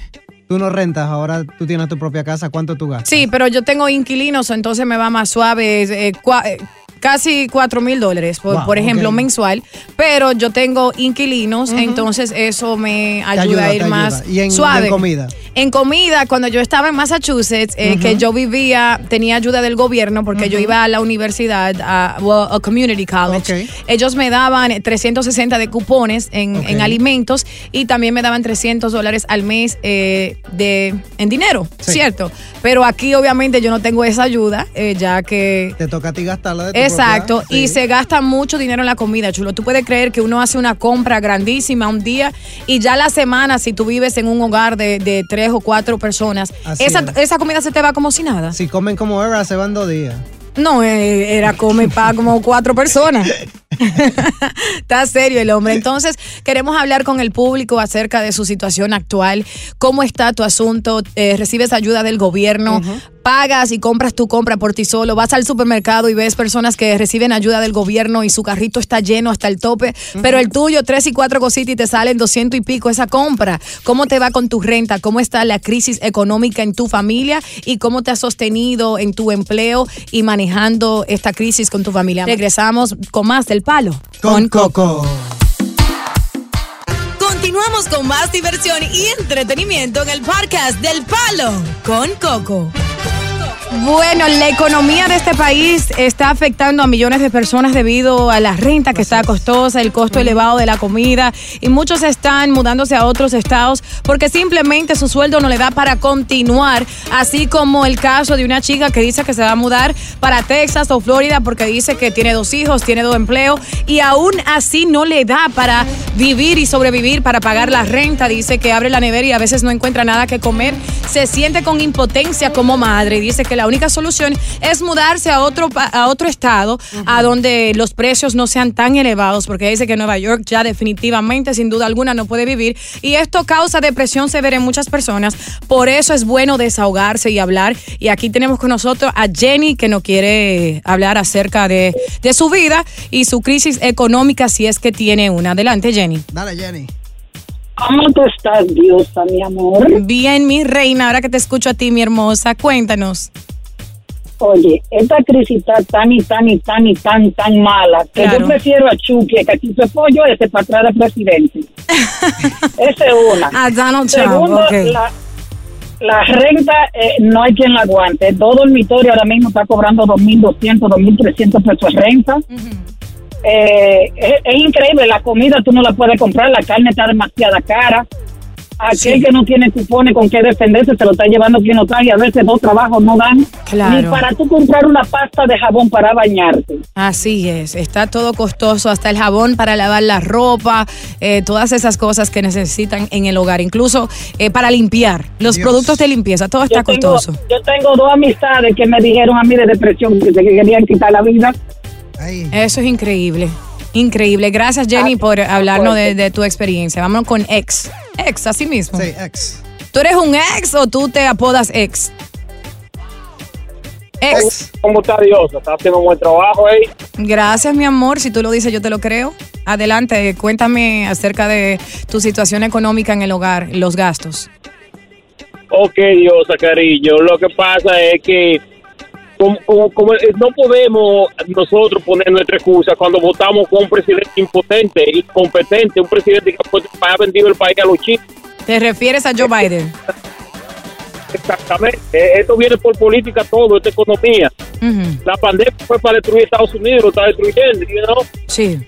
Tú 0.48 0.60
no 0.60 0.70
rentas, 0.70 1.08
ahora 1.08 1.46
tú 1.58 1.66
tienes 1.66 1.88
tu 1.88 1.98
propia 1.98 2.26
casa. 2.26 2.50
¿Cuánto 2.50 2.76
tú 2.76 2.90
gastas? 2.90 3.08
Sí, 3.08 3.26
pero 3.32 3.48
yo 3.48 3.62
tengo 3.62 3.88
inquilinos, 3.88 4.50
entonces 4.50 4.86
me 4.86 4.98
va 4.98 5.10
más 5.10 5.30
suave, 5.30 5.84
eh, 5.84 6.12
cua- 6.22 6.46
eh, 6.46 6.58
casi 7.02 7.48
4 7.52 7.82
mil 7.82 8.00
dólares, 8.00 8.40
por, 8.40 8.56
Wow, 8.56 8.66
por 8.66 8.78
ejemplo, 8.78 9.12
mensual. 9.12 9.62
Pero 9.98 10.32
yo 10.32 10.52
tengo 10.52 10.94
inquilinos, 10.96 11.72
entonces 11.72 12.32
eso 12.34 12.78
me 12.78 13.24
ayuda, 13.24 13.42
ayuda, 13.42 13.66
a 13.66 13.74
ir 13.76 13.86
más 13.86 14.22
ayuda. 14.22 14.32
¿Y 14.32 14.38
en- 14.40 14.44
y 14.44 14.46
en 14.46 14.52
suave. 14.52 14.88
comida? 14.88 15.28
En 15.54 15.70
comida, 15.70 16.26
cuando 16.28 16.48
yo 16.48 16.62
estaba 16.62 16.88
en 16.88 16.96
Massachusetts, 16.96 17.74
eh, 17.78 17.98
que 18.00 18.16
yo 18.16 18.32
vivía, 18.32 19.02
tenía 19.10 19.36
ayuda 19.36 19.62
del 19.62 19.76
gobierno 19.76 20.24
porque 20.24 20.48
yo 20.48 20.58
iba 20.60 20.82
a 20.84 20.88
la 20.88 21.02
universidad, 21.02 21.76
a, 21.82 22.18
well, 22.22 22.48
a 22.50 22.60
community 22.62 23.06
college. 23.06 23.68
Ellos 23.88 24.16
me 24.16 24.30
daban 24.30 24.72
360 24.82 25.58
de 25.58 25.68
cupones 25.70 26.30
en, 26.32 26.56
en 26.56 26.80
alimentos 26.80 27.46
y 27.74 27.84
también 27.86 28.14
me 28.14 28.22
daban 28.22 28.44
300 28.44 28.94
dólares 28.94 29.26
al 29.28 29.44
mes 29.44 29.78
eh, 29.84 30.38
de, 30.54 30.96
en 31.18 31.28
dinero, 31.30 31.68
¿cierto? 31.82 32.32
Pero 32.62 32.86
aquí 32.86 33.14
obviamente 33.16 33.60
yo 33.60 33.72
no 33.72 33.82
tengo 33.82 34.06
esa 34.06 34.24
ayuda, 34.24 34.68
eh, 34.74 34.96
ya 34.98 35.22
que... 35.24 35.76
Te 35.78 35.88
toca 35.90 36.10
a 36.10 36.14
ti 36.14 36.24
gastarla 36.24 36.68
de 36.68 36.74
tu 36.74 36.80
Exacto, 36.92 37.44
y 37.50 37.68
se 37.68 37.88
gasta 37.88 38.22
mucho 38.22 38.58
dinero 38.58 38.82
en 38.82 38.86
la 38.86 38.96
comida, 38.96 39.32
chulo. 39.32 39.54
Tú 39.54 39.64
puedes 39.64 39.86
creer 39.86 40.12
que 40.12 40.22
uno 40.22 40.42
hace 40.42 40.58
una 40.58 40.76
compra 40.76 41.20
grandísima 41.20 41.88
un 41.88 42.04
día 42.04 42.34
y 42.68 42.80
ya 42.80 42.96
la 42.96 43.10
semana, 43.10 43.60
si 43.60 43.74
tú 43.74 43.86
vives 43.86 44.18
en 44.18 44.28
un 44.28 44.42
hogar 44.42 44.78
de, 44.78 45.00
de 45.00 45.24
tres 45.28 45.50
o 45.52 45.60
cuatro 45.60 45.98
personas, 45.98 46.54
esa, 46.80 47.00
es. 47.00 47.18
esa 47.18 47.38
comida 47.38 47.62
se 47.62 47.72
te 47.72 47.82
va 47.82 47.94
como 47.94 48.12
si 48.12 48.24
nada. 48.24 48.54
Si 48.54 48.68
comen 48.68 48.96
como 48.96 49.24
era, 49.24 49.44
se 49.46 49.56
van 49.56 49.74
dos 49.74 49.90
días. 49.90 50.16
No, 50.58 50.84
eh, 50.84 51.38
era 51.38 51.54
come 51.54 51.88
para 51.88 52.14
como 52.14 52.42
cuatro 52.42 52.76
personas. 52.76 53.30
Está 54.78 55.06
serio 55.06 55.40
el 55.40 55.50
hombre. 55.50 55.74
Entonces, 55.74 56.18
queremos 56.44 56.76
hablar 56.78 57.06
con 57.06 57.22
el 57.22 57.32
público 57.32 57.80
acerca 57.80 58.22
de 58.22 58.34
su 58.34 58.44
situación 58.44 58.94
actual. 58.94 59.46
¿Cómo 59.78 60.04
está 60.04 60.34
tu 60.34 60.44
asunto? 60.44 61.02
Eh, 61.16 61.36
¿Recibes 61.38 61.72
ayuda 61.72 62.04
del 62.04 62.18
gobierno? 62.18 62.82
¿Pagas 63.24 63.72
y 63.72 63.80
compras 63.80 64.16
tu 64.16 64.28
compra 64.28 64.58
por 64.58 64.74
ti 64.74 64.84
solo? 64.86 65.16
¿Vas 65.16 65.34
al 65.34 65.46
supermercado 65.46 66.10
y 66.10 66.14
ves 66.14 66.36
personas 66.36 66.76
que 66.76 66.98
reciben 66.98 67.32
ayuda 67.32 67.60
del 67.60 67.72
gobierno 67.72 68.24
y 68.24 68.30
su 68.30 68.42
carrito 68.42 68.80
está 68.80 69.00
lleno 69.00 69.30
hasta 69.30 69.48
el 69.48 69.60
tope? 69.60 69.94
Pero 70.22 70.40
el 70.40 70.50
tuyo, 70.50 70.84
tres 70.84 71.06
y 71.08 71.14
cuatro 71.14 71.40
cositas 71.40 71.74
y 71.74 71.76
te 71.76 71.86
salen 71.86 72.18
doscientos 72.18 72.58
y 72.58 72.62
pico 72.62 72.90
esa 72.90 73.08
compra. 73.08 73.60
¿Cómo 73.84 74.08
te 74.08 74.18
va 74.18 74.32
con 74.32 74.50
tu 74.50 74.62
renta? 74.62 75.00
¿Cómo 75.00 75.20
está 75.20 75.46
la 75.46 75.60
crisis 75.60 76.00
económica 76.02 76.64
en 76.64 76.74
tu 76.74 76.88
familia? 76.88 77.42
¿Y 77.66 77.78
cómo 77.78 78.02
te 78.02 78.12
has 78.12 78.20
sostenido 78.20 78.98
en 78.98 79.14
tu 79.14 79.32
empleo 79.32 79.88
y 80.12 80.24
manejando 80.24 81.06
esta 81.08 81.32
crisis 81.34 81.70
con 81.70 81.84
tu 81.84 81.92
familia? 81.92 82.26
Regresamos 82.26 82.96
con 83.12 83.28
más 83.28 83.46
del 83.46 83.62
palo. 83.62 84.00
Con 84.22 84.50
Coco. 84.50 85.06
Continuamos 87.20 87.88
con 87.88 88.08
más 88.08 88.32
diversión 88.32 88.78
y 88.84 89.08
entretenimiento 89.20 90.02
en 90.04 90.10
el 90.10 90.22
podcast 90.22 90.80
del 90.80 91.04
Palo 91.06 91.52
con 91.84 92.10
Coco. 92.20 92.72
Bueno, 93.80 94.28
la 94.28 94.50
economía 94.50 95.08
de 95.08 95.16
este 95.16 95.34
país 95.34 95.88
está 95.98 96.30
afectando 96.30 96.84
a 96.84 96.88
millones 96.88 97.22
de 97.22 97.30
personas 97.30 97.74
debido 97.74 98.30
a 98.30 98.42
la 98.42 98.58
renta 98.58 98.94
que 98.94 99.02
está 99.02 99.24
costosa, 99.24 99.80
el 99.80 99.94
costo 99.94 100.20
elevado 100.20 100.58
de 100.58 100.66
la 100.66 100.78
comida 100.78 101.34
y 101.62 101.70
muchos 101.70 102.04
están 102.04 102.52
mudándose 102.52 102.98
a 102.98 103.06
otros 103.06 103.34
estados 103.34 103.82
porque 104.04 104.28
simplemente 104.28 104.98
su 104.98 105.08
sueldo 105.08 105.40
no 105.40 105.48
le 105.48 105.58
da 105.58 105.72
para 105.72 105.96
continuar, 105.96 106.86
así 107.14 107.48
como 107.48 107.86
el 107.86 107.98
caso 107.98 108.36
de 108.36 108.44
una 108.44 108.60
chica 108.60 108.92
que 108.92 109.00
dice 109.00 109.24
que 109.24 109.34
se 109.34 109.42
va 109.42 109.52
a 109.52 109.56
mudar 109.56 109.96
para 110.20 110.44
Texas 110.44 110.92
o 110.92 111.00
Florida 111.00 111.40
porque 111.40 111.66
dice 111.66 111.96
que 111.96 112.12
tiene 112.12 112.34
dos 112.34 112.54
hijos, 112.54 112.84
tiene 112.84 113.04
dos 113.04 113.16
empleos 113.16 113.62
y 113.88 114.02
aún 114.02 114.34
así 114.48 114.86
no 114.86 115.06
le 115.06 115.24
da 115.24 115.50
para 115.56 115.86
vivir 116.18 116.58
y 116.58 116.66
sobrevivir, 116.66 117.22
para 117.22 117.40
pagar 117.40 117.72
la 117.72 117.84
renta, 117.84 118.28
dice 118.28 118.58
que 118.58 118.74
abre 118.74 118.90
la 118.90 119.00
nevera 119.00 119.28
y 119.28 119.32
a 119.32 119.38
veces 119.38 119.64
no 119.64 119.72
encuentra 119.72 120.04
nada 120.04 120.28
que 120.28 120.40
comer, 120.40 120.76
se 121.10 121.26
siente 121.26 121.64
con 121.64 121.80
impotencia 121.80 122.52
como 122.52 122.76
madre, 122.76 123.22
dice 123.22 123.46
que 123.46 123.56
la 123.56 123.61
única 123.68 123.90
solución 123.90 124.34
es 124.62 124.82
mudarse 124.82 125.30
a 125.32 125.42
otro, 125.42 125.70
pa- 125.70 125.86
a 125.86 126.08
otro 126.08 126.28
estado, 126.28 126.80
a 127.06 127.22
donde 127.24 127.74
los 127.76 127.94
precios 127.94 128.36
no 128.36 128.48
sean 128.48 128.74
tan 128.74 128.96
elevados, 128.96 129.48
porque 129.48 129.70
dice 129.70 129.88
que 129.88 129.98
Nueva 129.98 130.18
York 130.18 130.44
ya 130.46 130.64
definitivamente, 130.64 131.54
sin 131.54 131.70
duda 131.70 131.86
alguna, 131.86 132.14
no 132.14 132.26
puede 132.26 132.46
vivir. 132.46 132.78
Y 133.02 133.16
esto 133.16 133.44
causa 133.46 133.80
depresión 133.82 134.30
severa 134.30 134.56
en 134.58 134.62
muchas 134.64 134.90
personas. 134.90 135.36
Por 135.68 135.90
eso 135.90 136.14
es 136.14 136.26
bueno 136.26 136.58
desahogarse 136.58 137.30
y 137.32 137.40
hablar. 137.40 137.76
Y 138.00 138.08
aquí 138.10 138.30
tenemos 138.30 138.60
con 138.60 138.70
nosotros 138.70 139.12
a 139.16 139.28
Jenny, 139.34 139.76
que 139.76 139.88
nos 139.88 140.02
quiere 140.02 140.82
hablar 140.86 141.18
acerca 141.18 141.68
de, 141.68 141.96
de 142.22 142.34
su 142.34 142.50
vida 142.50 142.84
y 143.10 143.26
su 143.26 143.42
crisis 143.42 143.80
económica, 143.82 144.50
si 144.50 144.68
es 144.68 144.80
que 144.80 144.92
tiene 144.92 145.30
una. 145.30 145.52
Adelante, 145.52 145.94
Jenny. 145.94 146.22
Dale, 146.32 146.56
Jenny. 146.56 146.88
¿Cómo 147.76 148.04
tú 148.14 148.22
estás, 148.38 148.68
Diosa, 148.76 149.24
mi 149.26 149.42
amor? 149.42 150.02
Bien, 150.04 150.46
mi 150.46 150.64
reina, 150.64 151.08
ahora 151.08 151.20
que 151.22 151.30
te 151.30 151.38
escucho 151.38 151.70
a 151.70 151.74
ti, 151.74 151.90
mi 151.90 152.02
hermosa, 152.02 152.54
cuéntanos. 152.54 153.32
Oye, 154.44 154.82
esta 154.90 155.18
crisis 155.24 155.58
está 155.58 155.76
tan 155.84 156.12
y 156.12 156.20
tan 156.22 156.50
y 156.50 156.58
tan 156.58 156.88
y 156.88 156.94
tan 156.96 157.32
tan 157.34 157.62
mala 157.62 158.04
que 158.14 158.24
Claro. 158.24 158.40
yo 158.40 158.48
prefiero 158.48 158.88
a 158.88 158.96
Chucky 158.98 159.46
que 159.46 159.52
aquí 159.52 159.74
se 159.74 159.88
pollo 159.90 160.26
ese 160.26 160.50
para 160.50 160.64
atrás 160.64 160.84
de 160.94 161.00
presidente. 161.00 161.60
Esa 162.78 163.06
es 163.06 163.14
una. 163.36 163.48
A 163.54 163.70
Donald 163.70 164.10
Trump, 164.10 164.28
Segundo, 164.32 164.56
ok. 164.66 164.72
la, 164.92 165.12
la 166.00 166.24
renta 166.24 166.74
eh, 166.94 167.14
no 167.20 167.44
hay 167.44 167.54
quien 167.54 167.74
la 167.74 167.82
aguante. 167.82 168.34
Todo 168.34 168.56
dormitorio 168.56 169.12
ahora 169.12 169.26
mismo 169.26 169.50
está 169.50 169.64
cobrando 169.68 170.04
2.200, 170.06 170.80
2.300 170.80 171.64
pesos 171.64 171.94
de 171.94 172.02
renta. 172.02 172.38
Eh, 173.44 174.12
es, 174.16 174.34
es 174.44 174.56
increíble, 174.56 175.08
la 175.08 175.20
comida 175.22 175.58
tú 175.64 175.72
no 175.72 175.82
la 175.82 175.94
puedes 175.94 176.20
comprar, 176.20 176.50
la 176.52 176.62
carne 176.62 176.90
está 176.92 177.08
demasiada 177.08 177.60
cara. 177.62 178.06
Aquel 178.84 179.24
que 179.24 179.32
no 179.32 179.44
tiene 179.44 179.70
cupones 179.72 180.14
con 180.14 180.30
qué 180.30 180.42
defenderse 180.42 180.96
se 180.98 181.06
lo 181.06 181.12
está 181.12 181.26
llevando 181.26 181.60
quien 181.60 181.76
no 181.78 181.86
trae 181.86 182.06
y 182.06 182.10
a 182.10 182.16
veces 182.16 182.44
dos 182.46 182.60
trabajos 182.60 183.04
no 183.04 183.16
dan 183.16 183.46
Claro. 183.70 184.02
ni 184.02 184.08
para 184.08 184.30
tú 184.32 184.48
comprar 184.48 184.86
una 184.86 185.02
pasta 185.04 185.46
de 185.48 185.58
jabón 185.60 185.90
para 185.90 186.14
bañarte. 186.14 186.78
Así 186.96 187.48
es, 187.48 187.76
está 187.76 188.08
todo 188.08 188.34
costoso, 188.34 188.90
hasta 188.90 189.10
el 189.10 189.18
jabón 189.18 189.56
para 189.56 189.76
lavar 189.76 190.04
la 190.04 190.20
ropa, 190.20 190.88
eh, 191.20 191.42
todas 191.46 191.72
esas 191.72 191.98
cosas 191.98 192.30
que 192.32 192.42
necesitan 192.42 193.08
en 193.12 193.26
el 193.28 193.38
hogar, 193.38 193.62
incluso 193.62 194.10
eh, 194.40 194.50
para 194.50 194.72
limpiar, 194.72 195.26
los 195.40 195.56
Dios. 195.56 195.68
productos 195.68 195.98
de 196.00 196.08
limpieza, 196.08 196.48
todo 196.50 196.64
está 196.64 196.80
Yo 196.80 196.84
tengo, 196.84 197.14
costoso. 197.14 197.40
yo 197.50 197.62
tengo 197.62 197.96
dos 197.96 198.12
amistades 198.12 198.76
que 198.76 198.86
me 198.88 199.00
dijeron 199.00 199.38
a 199.38 199.44
mí 199.44 199.56
de 199.56 199.66
depresión 199.68 200.20
que 200.20 200.34
se 200.34 200.44
querían 200.44 200.86
quitar 200.86 201.12
la 201.12 201.22
vida. 201.22 201.54
Eso 202.52 202.82
es 202.82 202.86
increíble, 202.88 203.48
increíble. 203.94 204.50
Gracias 204.52 204.88
Jenny 204.88 205.16
por 205.16 205.40
hablarnos 205.40 205.96
de, 205.96 206.14
de 206.14 206.30
tu 206.32 206.44
experiencia. 206.44 207.02
Vámonos 207.02 207.28
con 207.28 207.46
ex, 207.50 207.90
ex, 208.28 208.48
así 208.48 208.66
mismo. 208.66 209.00
Sí, 209.00 209.14
ex. 209.20 209.64
¿Tú 209.92 210.00
eres 210.00 210.16
un 210.16 210.36
ex 210.36 210.74
o 210.76 210.88
tú 210.88 211.10
te 211.10 211.26
apodas 211.28 211.72
ex? 211.74 212.12
Ex. 214.22 214.72
¿Cómo 214.82 215.02
está 215.02 215.18
Dios? 215.18 215.54
Está 215.54 215.74
haciendo 215.74 216.00
un 216.00 216.06
buen 216.06 216.20
trabajo 216.20 216.68
ahí. 216.68 216.82
Gracias 217.18 217.76
mi 217.76 217.86
amor, 217.86 218.20
si 218.20 218.32
tú 218.32 218.42
lo 218.42 218.52
dices 218.52 218.72
yo 218.72 218.82
te 218.82 218.90
lo 218.90 219.00
creo. 219.00 219.34
Adelante, 219.66 220.36
cuéntame 220.40 221.08
acerca 221.08 221.48
de 221.48 221.80
tu 222.10 222.20
situación 222.22 222.64
económica 222.64 223.14
en 223.14 223.22
el 223.22 223.32
hogar, 223.32 223.70
los 223.74 223.96
gastos. 223.96 224.50
Ok, 225.70 225.96
Diosa, 225.96 226.56
cariño. 226.60 227.18
Lo 227.18 227.38
que 227.38 227.48
pasa 227.50 228.00
es 228.02 228.22
que 228.22 228.62
como, 229.42 229.60
como- 229.66 229.92
como, 229.92 230.14
no 230.40 230.48
podemos 230.56 231.30
nosotros 231.48 232.04
poner 232.04 232.30
nuestra 232.32 232.58
excusa 232.58 232.96
cuando 232.96 233.20
votamos 233.20 233.68
con 233.68 233.84
un 233.84 233.90
presidente 233.90 234.30
impotente, 234.36 235.04
incompetente, 235.14 236.00
un 236.00 236.08
presidente 236.08 236.52
que 236.52 236.58
pues, 236.70 236.84
ha 237.02 237.18
vendido 237.18 237.48
el 237.48 237.56
país 237.56 237.78
a 237.80 237.86
los 237.86 237.98
chicos. 238.00 238.26
¿Te 238.66 238.80
refieres 238.80 239.26
a 239.26 239.32
Joe 239.36 239.48
Biden? 239.48 239.92
Exactamente. 241.34 241.98
Eh, 242.14 242.42
Esto 242.42 242.56
viene 242.58 242.78
por 242.78 242.98
política 242.98 243.44
todo, 243.44 243.78
esta 243.78 243.90
economía. 243.90 244.52
La 245.26 245.36
pandemia 245.38 245.74
fue 245.88 245.98
para 246.00 246.16
destruir 246.16 246.44
Estados 246.44 246.74
Unidos, 246.76 247.04
lo 247.04 247.10
está 247.10 247.26
destruyendo, 247.28 247.86
know? 248.06 248.24
Sí. 248.48 248.80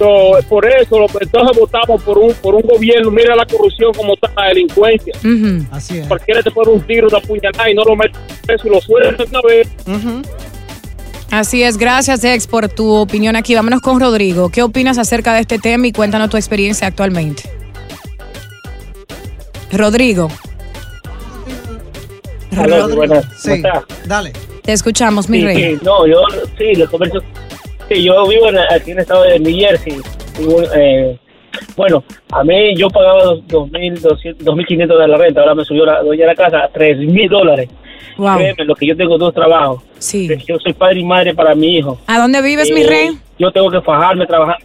So, 0.00 0.32
por 0.48 0.64
eso, 0.66 0.96
entonces 1.20 1.58
votamos 1.58 2.02
por 2.02 2.16
un 2.16 2.32
por 2.36 2.54
un 2.54 2.62
gobierno. 2.62 3.10
Mira 3.10 3.36
la 3.36 3.44
corrupción, 3.44 3.92
como 3.92 4.14
está 4.14 4.32
la 4.34 4.48
delincuencia. 4.48 5.12
Así 5.70 5.98
es. 5.98 6.06
Cualquiera 6.06 6.42
te 6.42 6.50
puede 6.50 6.68
dar 6.70 6.76
un 6.80 6.86
tiro, 6.86 7.06
una 7.08 7.20
puñalada 7.20 7.70
y 7.70 7.74
no 7.74 7.84
lo 7.84 7.94
metes 7.96 8.16
preso 8.46 8.66
y 8.66 8.70
lo 8.70 8.80
suelta 8.80 9.24
una 9.30 9.40
vez. 9.46 9.68
Así 11.30 11.62
es, 11.62 11.76
gracias 11.76 12.24
Ex 12.24 12.46
por 12.46 12.70
tu 12.70 12.90
opinión 12.94 13.36
aquí. 13.36 13.54
Vámonos 13.54 13.82
con 13.82 14.00
Rodrigo. 14.00 14.48
¿Qué 14.48 14.62
opinas 14.62 14.96
acerca 14.96 15.34
de 15.34 15.40
este 15.40 15.58
tema 15.58 15.86
y 15.86 15.92
cuéntanos 15.92 16.30
tu 16.30 16.38
experiencia 16.38 16.86
actualmente? 16.88 17.42
Rodrigo. 19.72 20.28
Buenas. 22.52 22.90
¿Cómo 22.90 23.12
Sí, 23.36 23.52
está? 23.52 23.84
dale. 24.06 24.32
Te 24.62 24.72
escuchamos, 24.72 25.28
mi 25.28 25.40
Sí, 25.40 25.44
rey. 25.44 25.56
sí, 25.76 25.80
no, 25.84 26.06
yo, 26.06 26.22
sí, 26.58 26.74
los 26.74 26.88
comercios. 26.88 27.22
Sí, 27.90 28.04
yo 28.04 28.26
vivo 28.28 28.48
en, 28.48 28.58
aquí 28.58 28.92
en 28.92 28.98
el 28.98 29.02
estado 29.02 29.24
de 29.24 29.38
New 29.40 29.58
Jersey. 29.58 29.96
Vivo, 30.38 30.62
eh, 30.74 31.18
bueno, 31.76 32.04
a 32.30 32.44
mí 32.44 32.76
yo 32.76 32.88
pagaba 32.88 33.24
dos- 33.24 33.42
2.200 33.48 34.36
2.500 34.38 34.98
de 34.98 35.08
la 35.08 35.16
renta, 35.16 35.40
ahora 35.40 35.54
me 35.56 35.64
subió 35.64 35.84
la 35.84 36.00
dueña 36.02 36.22
de 36.22 36.26
la 36.28 36.34
casa 36.36 36.58
a 36.64 36.68
3.000 36.72 37.28
dólares. 37.28 37.68
Wow. 38.16 38.36
Créeme, 38.36 38.64
lo 38.64 38.74
que 38.74 38.86
yo 38.86 38.96
tengo 38.96 39.18
dos 39.18 39.34
trabajos. 39.34 39.82
Sí. 39.98 40.28
Yo 40.46 40.58
soy 40.58 40.72
padre 40.72 41.00
y 41.00 41.04
madre 41.04 41.34
para 41.34 41.54
mi 41.54 41.78
hijo. 41.78 41.98
¿A 42.06 42.18
dónde 42.18 42.40
vives, 42.42 42.70
mi 42.70 42.82
Eh, 42.82 42.86
rey? 42.86 43.08
Yo 43.38 43.50
tengo 43.50 43.70
que 43.70 43.80
fajarme, 43.80 44.26
trabajar 44.26 44.56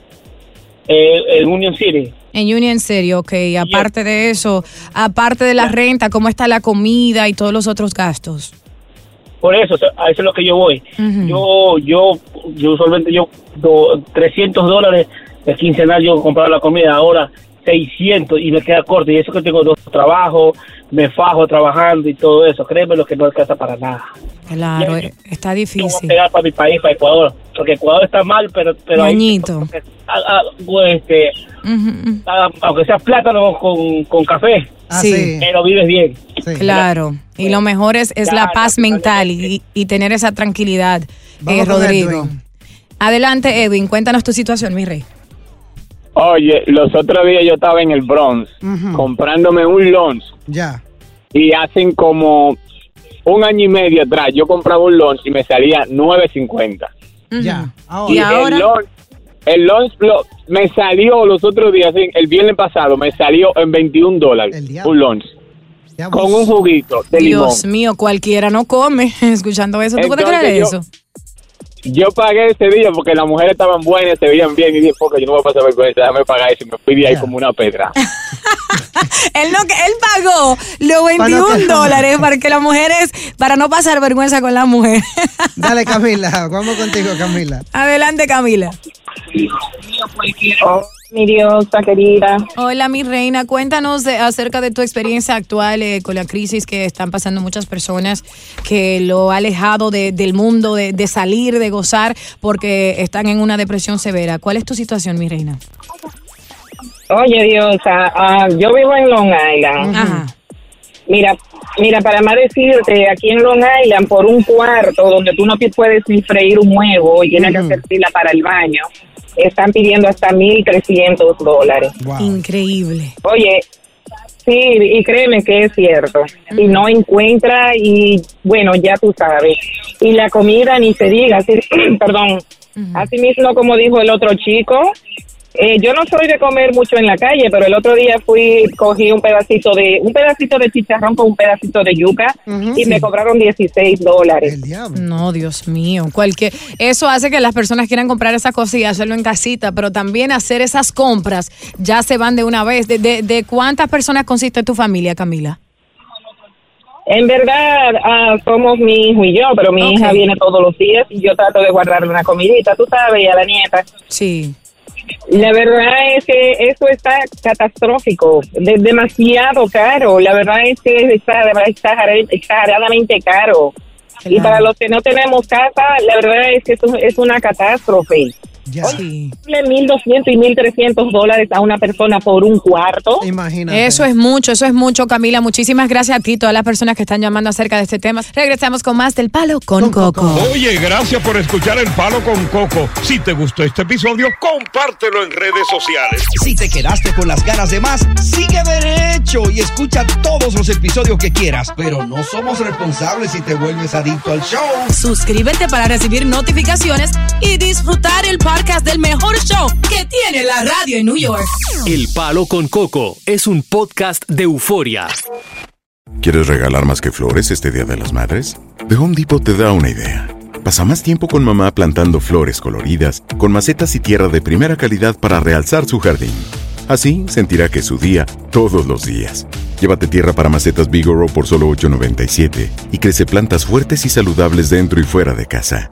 eh, 0.87 1.39
en 1.39 1.47
Union 1.47 1.75
City. 1.75 2.13
En 2.33 2.53
Union 2.53 2.79
City, 2.79 3.13
ok. 3.13 3.33
Aparte 3.59 4.03
de 4.03 4.29
eso, 4.29 4.63
aparte 4.93 5.45
de 5.45 5.53
la 5.53 5.69
renta, 5.69 6.09
¿cómo 6.09 6.27
está 6.27 6.47
la 6.47 6.59
comida 6.59 7.27
y 7.29 7.33
todos 7.33 7.53
los 7.53 7.65
otros 7.67 7.93
gastos? 7.93 8.53
Por 9.45 9.55
eso, 9.55 9.75
a 9.95 10.09
eso 10.09 10.21
es 10.21 10.25
lo 10.25 10.33
que 10.33 10.43
yo 10.43 10.55
voy. 10.55 10.81
Ujú. 10.97 11.27
Yo, 11.27 11.77
yo, 11.77 12.11
yo 12.55 12.71
usualmente 12.71 13.13
yo, 13.13 13.29
do- 13.55 14.01
300 14.13 14.65
dólares 14.67 15.07
de 15.45 15.55
quincenal 15.55 16.01
yo 16.01 16.19
compraba 16.21 16.49
la 16.49 16.59
comida, 16.59 16.95
ahora 16.95 17.29
600 17.63 18.39
y 18.39 18.51
me 18.51 18.61
queda 18.61 18.81
corto. 18.81 19.11
Y 19.11 19.17
eso 19.17 19.31
que 19.31 19.43
tengo 19.43 19.63
dos 19.63 19.77
trabajos, 19.91 20.57
me 20.89 21.09
fajo 21.09 21.45
trabajando 21.45 22.09
y 22.09 22.15
todo 22.15 22.45
eso. 22.47 22.65
Créeme 22.65 22.95
lo 22.95 23.05
que 23.05 23.15
no 23.15 23.25
alcanza 23.25 23.55
para 23.55 23.77
nada. 23.77 24.03
Claro, 24.47 24.95
eh, 24.97 25.13
está 25.25 25.49
Yo 25.49 25.51
voy 25.51 25.51
a 25.51 25.55
difícil. 25.55 26.07
pegar 26.07 26.29
para 26.31 26.43
mi 26.43 26.51
país, 26.51 26.79
para 26.81 26.93
Ecuador. 26.93 27.33
Porque 27.55 27.73
Ecuador 27.73 28.03
está 28.05 28.23
mal, 28.23 28.49
pero... 28.53 28.75
pero 28.85 29.03
ahí- 29.03 29.13
Ñañito. 29.15 29.67
ah, 30.07 30.19
ah, 30.27 30.41
pues, 30.65 30.95
este, 31.01 31.29
ah, 32.27 32.49
aunque 32.61 32.85
sea 32.85 32.97
plátano 32.99 33.57
con, 33.59 34.03
con 34.05 34.23
café, 34.25 34.67
Sí. 35.01 35.37
pero 35.39 35.63
vives 35.63 35.87
bien. 35.87 36.13
Claro. 36.59 37.15
Y 37.37 37.49
lo 37.49 37.61
mejor 37.61 37.95
es, 37.95 38.13
es 38.15 38.31
la 38.31 38.51
paz 38.53 38.77
mental 38.77 39.31
y, 39.31 39.61
y 39.73 39.85
tener 39.87 40.11
esa 40.11 40.31
tranquilidad, 40.31 41.01
eh, 41.47 41.65
Rodrigo. 41.65 42.27
Adelante, 42.99 43.63
Edwin, 43.63 43.87
cuéntanos 43.87 44.23
tu 44.23 44.31
situación, 44.31 44.73
mi 44.75 44.85
rey. 44.85 45.03
Oye, 46.13 46.63
los 46.67 46.93
otros 46.95 47.25
días 47.25 47.43
yo 47.45 47.55
estaba 47.55 47.81
en 47.81 47.91
el 47.91 48.01
Bronx 48.03 48.49
comprándome 48.95 49.65
un 49.65 49.91
lunch 49.91 50.23
Ya. 50.47 50.81
y 51.33 51.51
hacen 51.53 51.91
como 51.93 52.55
un 53.25 53.43
año 53.43 53.65
y 53.65 53.67
medio 53.67 54.03
atrás 54.03 54.29
yo 54.33 54.45
compraba 54.47 54.83
un 54.83 54.97
lunch 54.97 55.21
y 55.25 55.31
me 55.31 55.43
salía 55.43 55.83
9.50. 55.87 56.87
Ya. 57.41 57.73
Y 58.09 58.17
el 58.17 58.59
lunch, 58.59 58.85
el 59.45 59.63
lunch 59.65 59.93
lo- 59.99 60.25
me 60.47 60.67
salió 60.69 61.25
los 61.25 61.43
otros 61.43 61.73
días, 61.73 61.93
el 61.95 62.27
viernes 62.27 62.55
pasado, 62.55 62.95
me 62.97 63.11
salió 63.11 63.49
en 63.57 63.71
21 63.71 64.19
dólares 64.19 64.63
un 64.85 64.99
lunch. 64.99 65.25
Con 66.11 66.33
un 66.33 66.45
juguito 66.45 67.03
de 67.09 67.19
Dios 67.19 67.63
limón. 67.63 67.71
mío, 67.71 67.95
cualquiera 67.95 68.49
no 68.49 68.65
come 68.65 69.13
escuchando 69.21 69.81
eso. 69.81 69.97
¿Tú 69.97 70.07
puedes 70.07 70.25
creer 70.25 70.59
yo- 70.59 70.65
eso? 70.67 70.81
Yo 71.85 72.07
pagué 72.11 72.47
ese 72.47 72.67
día 72.69 72.91
porque 72.91 73.13
las 73.13 73.25
mujeres 73.25 73.51
estaban 73.51 73.81
buenas, 73.81 74.17
se 74.19 74.25
veían 74.27 74.55
bien 74.55 74.75
y 74.75 74.79
dije, 74.79 74.93
porque 74.97 75.21
yo 75.21 75.27
no 75.27 75.33
voy 75.33 75.41
a 75.41 75.43
pasar 75.43 75.63
vergüenza, 75.63 76.01
déjame 76.01 76.25
pagar 76.25 76.51
eso 76.51 76.63
y 76.65 76.71
me 76.71 76.77
fui 76.77 76.95
de 76.95 77.07
ahí 77.07 77.15
como 77.17 77.37
una 77.37 77.53
pedra. 77.53 77.91
Él, 79.33 79.51
no, 79.51 79.59
él 79.61 79.93
pagó 79.99 80.57
los 80.79 81.05
21 81.05 81.67
dólares 81.67 82.17
para 82.19 82.37
que 82.37 82.49
las 82.49 82.61
mujeres, 82.61 83.11
para 83.37 83.57
no 83.57 83.69
pasar 83.69 83.99
vergüenza 83.99 84.39
con 84.39 84.53
la 84.53 84.65
mujer. 84.65 85.03
Dale, 85.57 85.83
Camila. 85.83 86.47
Vamos 86.49 86.77
contigo, 86.77 87.09
Camila. 87.17 87.61
Adelante, 87.73 88.27
Camila. 88.27 88.71
Mi 91.11 91.25
diosa 91.25 91.81
querida. 91.83 92.37
Hola, 92.57 92.89
mi 92.89 93.03
reina. 93.03 93.45
Cuéntanos 93.45 94.03
de- 94.03 94.17
acerca 94.17 94.59
de 94.61 94.71
tu 94.71 94.81
experiencia 94.81 95.35
actual 95.35 95.81
eh, 95.81 96.01
con 96.03 96.15
la 96.15 96.25
crisis 96.25 96.65
que 96.65 96.85
están 96.85 97.11
pasando 97.11 97.41
muchas 97.41 97.65
personas, 97.65 98.23
que 98.67 98.99
lo 99.01 99.31
ha 99.31 99.37
alejado 99.37 99.91
de- 99.91 100.11
del 100.11 100.33
mundo, 100.33 100.75
de, 100.75 100.93
de 100.93 101.07
salir, 101.07 101.59
de 101.59 101.69
gozar, 101.69 102.15
porque 102.41 102.95
están 102.99 103.27
en 103.27 103.39
una 103.39 103.55
depresión 103.57 103.99
severa. 103.99 104.39
¿Cuál 104.39 104.57
es 104.57 104.65
tu 104.65 104.73
situación, 104.73 105.17
mi 105.17 105.29
reina? 105.29 105.57
Oye, 107.09 107.43
diosa, 107.43 108.11
ah, 108.15 108.47
yo 108.49 108.73
vivo 108.73 108.95
en 108.95 109.09
Long 109.09 109.31
Island. 109.55 109.95
Ajá. 109.95 110.25
Mira, 111.07 111.37
mira, 111.79 112.01
para 112.01 112.19
más 112.23 112.33
decirte, 112.35 113.07
aquí 113.07 113.29
en 113.29 113.43
Long 113.43 113.63
Island, 113.83 114.07
por 114.07 114.25
un 114.25 114.41
cuarto 114.41 115.07
donde 115.07 115.33
tú 115.33 115.45
no 115.45 115.55
puedes 115.75 116.01
ni 116.07 116.23
freír 116.23 116.57
un 116.59 116.75
huevo 116.75 117.23
y 117.23 117.29
tienes 117.29 117.51
que 117.51 117.57
hacer 117.59 117.81
fila 117.87 118.07
para 118.11 118.31
el 118.31 118.41
baño, 118.41 118.81
están 119.37 119.71
pidiendo 119.71 120.07
hasta 120.07 120.29
1.300 120.29 121.37
dólares. 121.37 121.91
Increíble. 122.19 123.03
Oye, 123.23 123.61
sí, 124.45 124.59
y 124.59 125.03
créeme 125.03 125.43
que 125.43 125.65
es 125.65 125.73
cierto. 125.73 126.21
Y 126.57 126.67
no 126.67 126.87
encuentra, 126.87 127.71
y 127.75 128.21
bueno, 128.43 128.73
ya 128.75 128.95
tú 128.95 129.13
sabes. 129.17 129.57
Y 130.01 130.11
la 130.11 130.29
comida 130.29 130.77
ni 130.79 130.93
se 130.93 131.05
diga, 131.05 131.37
así, 131.37 131.53
perdón. 131.99 132.39
Así 132.93 133.17
mismo 133.19 133.53
como 133.53 133.77
dijo 133.77 134.01
el 134.01 134.09
otro 134.09 134.35
chico, 134.35 134.91
eh, 135.57 135.77
yo 135.81 135.93
no 135.93 136.01
soy 136.09 136.27
de 136.27 136.37
comer 136.39 136.73
mucho 136.73 136.97
en 136.97 137.05
la 137.05 137.15
calle, 137.15 137.49
pero 137.51 137.65
el 137.65 137.73
otro 137.73 137.95
día 137.95 138.15
fui, 138.25 138.63
cogí 138.77 139.11
un 139.11 139.21
pedacito 139.21 139.73
de, 139.73 139.99
un 140.01 140.13
pedacito 140.13 140.57
de 140.57 140.69
chicharrón 140.69 141.15
con 141.15 141.27
un 141.27 141.35
pedacito 141.35 141.83
de 141.83 141.93
yuca 141.95 142.33
y 142.75 142.85
me 142.85 142.99
cobraron 142.99 143.39
16 143.39 143.99
dólares. 143.99 144.61
No, 144.99 145.31
Dios 145.31 145.67
mío. 145.67 146.05
Cualquier, 146.11 146.53
eso 146.79 147.07
hace 147.07 147.29
que 147.29 147.39
las 147.39 147.53
personas 147.53 147.87
quieran 147.87 148.07
comprar 148.07 148.33
esa 148.33 148.51
cosa 148.51 148.77
y 148.77 148.83
hacerlo 148.83 149.15
en 149.15 149.23
casita, 149.23 149.71
pero 149.71 149.91
también 149.91 150.31
hacer 150.31 150.61
esas 150.61 150.91
compras 150.91 151.51
ya 151.77 152.03
se 152.03 152.17
van 152.17 152.35
de 152.35 152.43
una 152.43 152.63
vez. 152.63 152.87
¿De, 152.87 152.99
de, 152.99 153.21
de 153.21 153.43
cuántas 153.43 153.89
personas 153.89 154.25
consiste 154.25 154.63
tu 154.63 154.75
familia, 154.75 155.15
Camila? 155.15 155.59
En 157.05 157.27
verdad, 157.27 157.93
ah, 158.03 158.35
somos 158.43 158.79
mi 158.79 159.09
hijo 159.09 159.23
y 159.23 159.37
yo, 159.37 159.45
pero 159.55 159.71
mi 159.71 159.93
hija 159.93 160.11
viene 160.11 160.35
todos 160.37 160.59
los 160.59 160.75
días 160.75 161.05
y 161.09 161.21
yo 161.21 161.35
trato 161.35 161.59
de 161.59 161.69
guardarle 161.69 162.09
una 162.09 162.23
comidita, 162.23 162.75
tú 162.75 162.85
sabes, 162.89 163.23
y 163.23 163.27
a 163.27 163.35
la 163.35 163.45
nieta. 163.45 163.83
Sí. 164.07 164.55
La 165.29 165.51
verdad 165.53 166.15
es 166.17 166.25
que 166.25 166.51
eso 166.59 166.87
está 166.87 167.19
catastrófico, 167.43 168.41
de- 168.51 168.75
demasiado 168.77 169.67
caro. 169.67 170.19
La 170.19 170.33
verdad 170.33 170.57
es 170.65 170.79
que 170.81 170.95
está 171.13 171.41
exager- 171.65 172.27
exageradamente 172.29 173.19
caro. 173.19 173.73
Y 174.23 174.39
para 174.39 174.59
los 174.59 174.75
que 174.77 174.87
no 174.87 175.01
tenemos 175.01 175.47
casa, 175.47 175.83
la 176.07 176.15
verdad 176.15 176.51
es 176.53 176.63
que 176.63 176.73
eso 176.73 176.95
es 176.95 177.17
una 177.17 177.39
catástrofe. 177.39 178.27
Sí. 178.65 179.31
Darle 179.45 179.63
1.200 179.63 180.23
y 180.25 180.37
1.300 180.37 181.11
dólares 181.11 181.49
a 181.51 181.61
una 181.61 181.77
persona 181.77 182.19
por 182.19 182.43
un 182.43 182.59
cuarto. 182.59 183.19
Imagínate. 183.23 183.85
Eso 183.85 184.03
es 184.03 184.15
mucho, 184.15 184.51
eso 184.51 184.65
es 184.65 184.73
mucho, 184.73 185.07
Camila. 185.07 185.41
Muchísimas 185.41 185.87
gracias 185.87 186.17
a 186.17 186.21
ti, 186.21 186.37
todas 186.37 186.53
las 186.53 186.63
personas 186.63 186.95
que 186.95 187.03
están 187.03 187.21
llamando 187.21 187.49
acerca 187.49 187.77
de 187.77 187.83
este 187.83 187.99
tema. 187.99 188.21
Regresamos 188.33 188.83
con 188.83 188.97
más 188.97 189.15
del 189.15 189.29
Palo 189.29 189.59
con, 189.63 189.91
Coco. 189.91 190.35
Oye, 190.51 190.75
gracias 190.75 191.21
por 191.21 191.37
escuchar 191.37 191.77
El 191.77 191.89
Palo 191.91 192.19
con 192.23 192.43
Coco. 192.47 192.89
Si 193.03 193.19
te 193.19 193.33
gustó 193.33 193.63
este 193.63 193.83
episodio, 193.83 194.29
compártelo 194.39 195.23
en 195.23 195.31
redes 195.31 195.67
sociales. 195.69 196.23
Si 196.43 196.55
te 196.55 196.69
quedaste 196.69 197.13
con 197.13 197.27
las 197.27 197.45
ganas 197.45 197.69
de 197.69 197.79
más, 197.79 198.07
sigue 198.21 198.61
derecho 198.63 199.49
y 199.51 199.59
escucha 199.59 200.05
todos 200.21 200.53
los 200.55 200.67
episodios 200.69 201.17
que 201.17 201.31
quieras. 201.31 201.71
Pero 201.75 202.05
no 202.05 202.23
somos 202.23 202.59
responsables 202.59 203.31
si 203.31 203.41
te 203.41 203.53
vuelves 203.53 203.93
adicto 203.95 204.31
al 204.31 204.41
show. 204.41 204.61
Suscríbete 204.89 205.67
para 205.67 205.87
recibir 205.87 206.25
notificaciones 206.25 207.11
y 207.41 207.57
disfrutar 207.57 208.25
el 208.25 208.37
podcast 208.55 208.85
del 208.85 208.99
mejor 208.99 209.35
show 209.39 209.67
que 209.81 210.05
tiene 210.05 210.45
la 210.45 210.63
radio 210.63 210.97
en 210.97 211.05
New 211.05 211.17
York. 211.17 211.43
El 211.85 212.07
Palo 212.13 212.45
con 212.45 212.67
Coco 212.67 213.17
es 213.25 213.47
un 213.47 213.63
podcast 213.63 214.23
de 214.27 214.43
euforia. 214.43 215.07
¿Quieres 216.21 216.47
regalar 216.47 216.85
más 216.85 217.01
que 217.01 217.11
flores 217.11 217.51
este 217.51 217.71
Día 217.71 217.83
de 217.83 217.97
las 217.97 218.13
Madres? 218.13 218.55
The 218.87 218.95
Home 218.95 219.13
Depot 219.15 219.43
te 219.43 219.57
da 219.57 219.73
una 219.73 219.89
idea. 219.89 220.29
Pasa 220.63 220.85
más 220.85 221.03
tiempo 221.03 221.27
con 221.27 221.43
mamá 221.43 221.73
plantando 221.75 222.21
flores 222.21 222.61
coloridas, 222.61 223.23
con 223.37 223.51
macetas 223.51 223.93
y 223.95 223.99
tierra 223.99 224.29
de 224.29 224.41
primera 224.41 224.77
calidad 224.77 225.17
para 225.19 225.41
realzar 225.41 225.85
su 225.85 225.99
jardín. 225.99 226.33
Así 226.87 227.25
sentirá 227.27 227.67
que 227.67 227.79
es 227.79 227.85
su 227.85 227.97
día 227.97 228.25
todos 228.51 228.85
los 228.85 229.03
días. 229.03 229.47
Llévate 229.81 230.07
tierra 230.07 230.33
para 230.33 230.49
macetas 230.49 230.89
Bigoro 230.89 231.25
por 231.25 231.45
solo 231.45 231.67
$8.97 231.69 232.69
y 232.91 232.99
crece 232.99 233.25
plantas 233.25 233.65
fuertes 233.65 234.05
y 234.05 234.09
saludables 234.09 234.69
dentro 234.69 234.99
y 235.01 235.03
fuera 235.03 235.33
de 235.33 235.45
casa. 235.45 235.91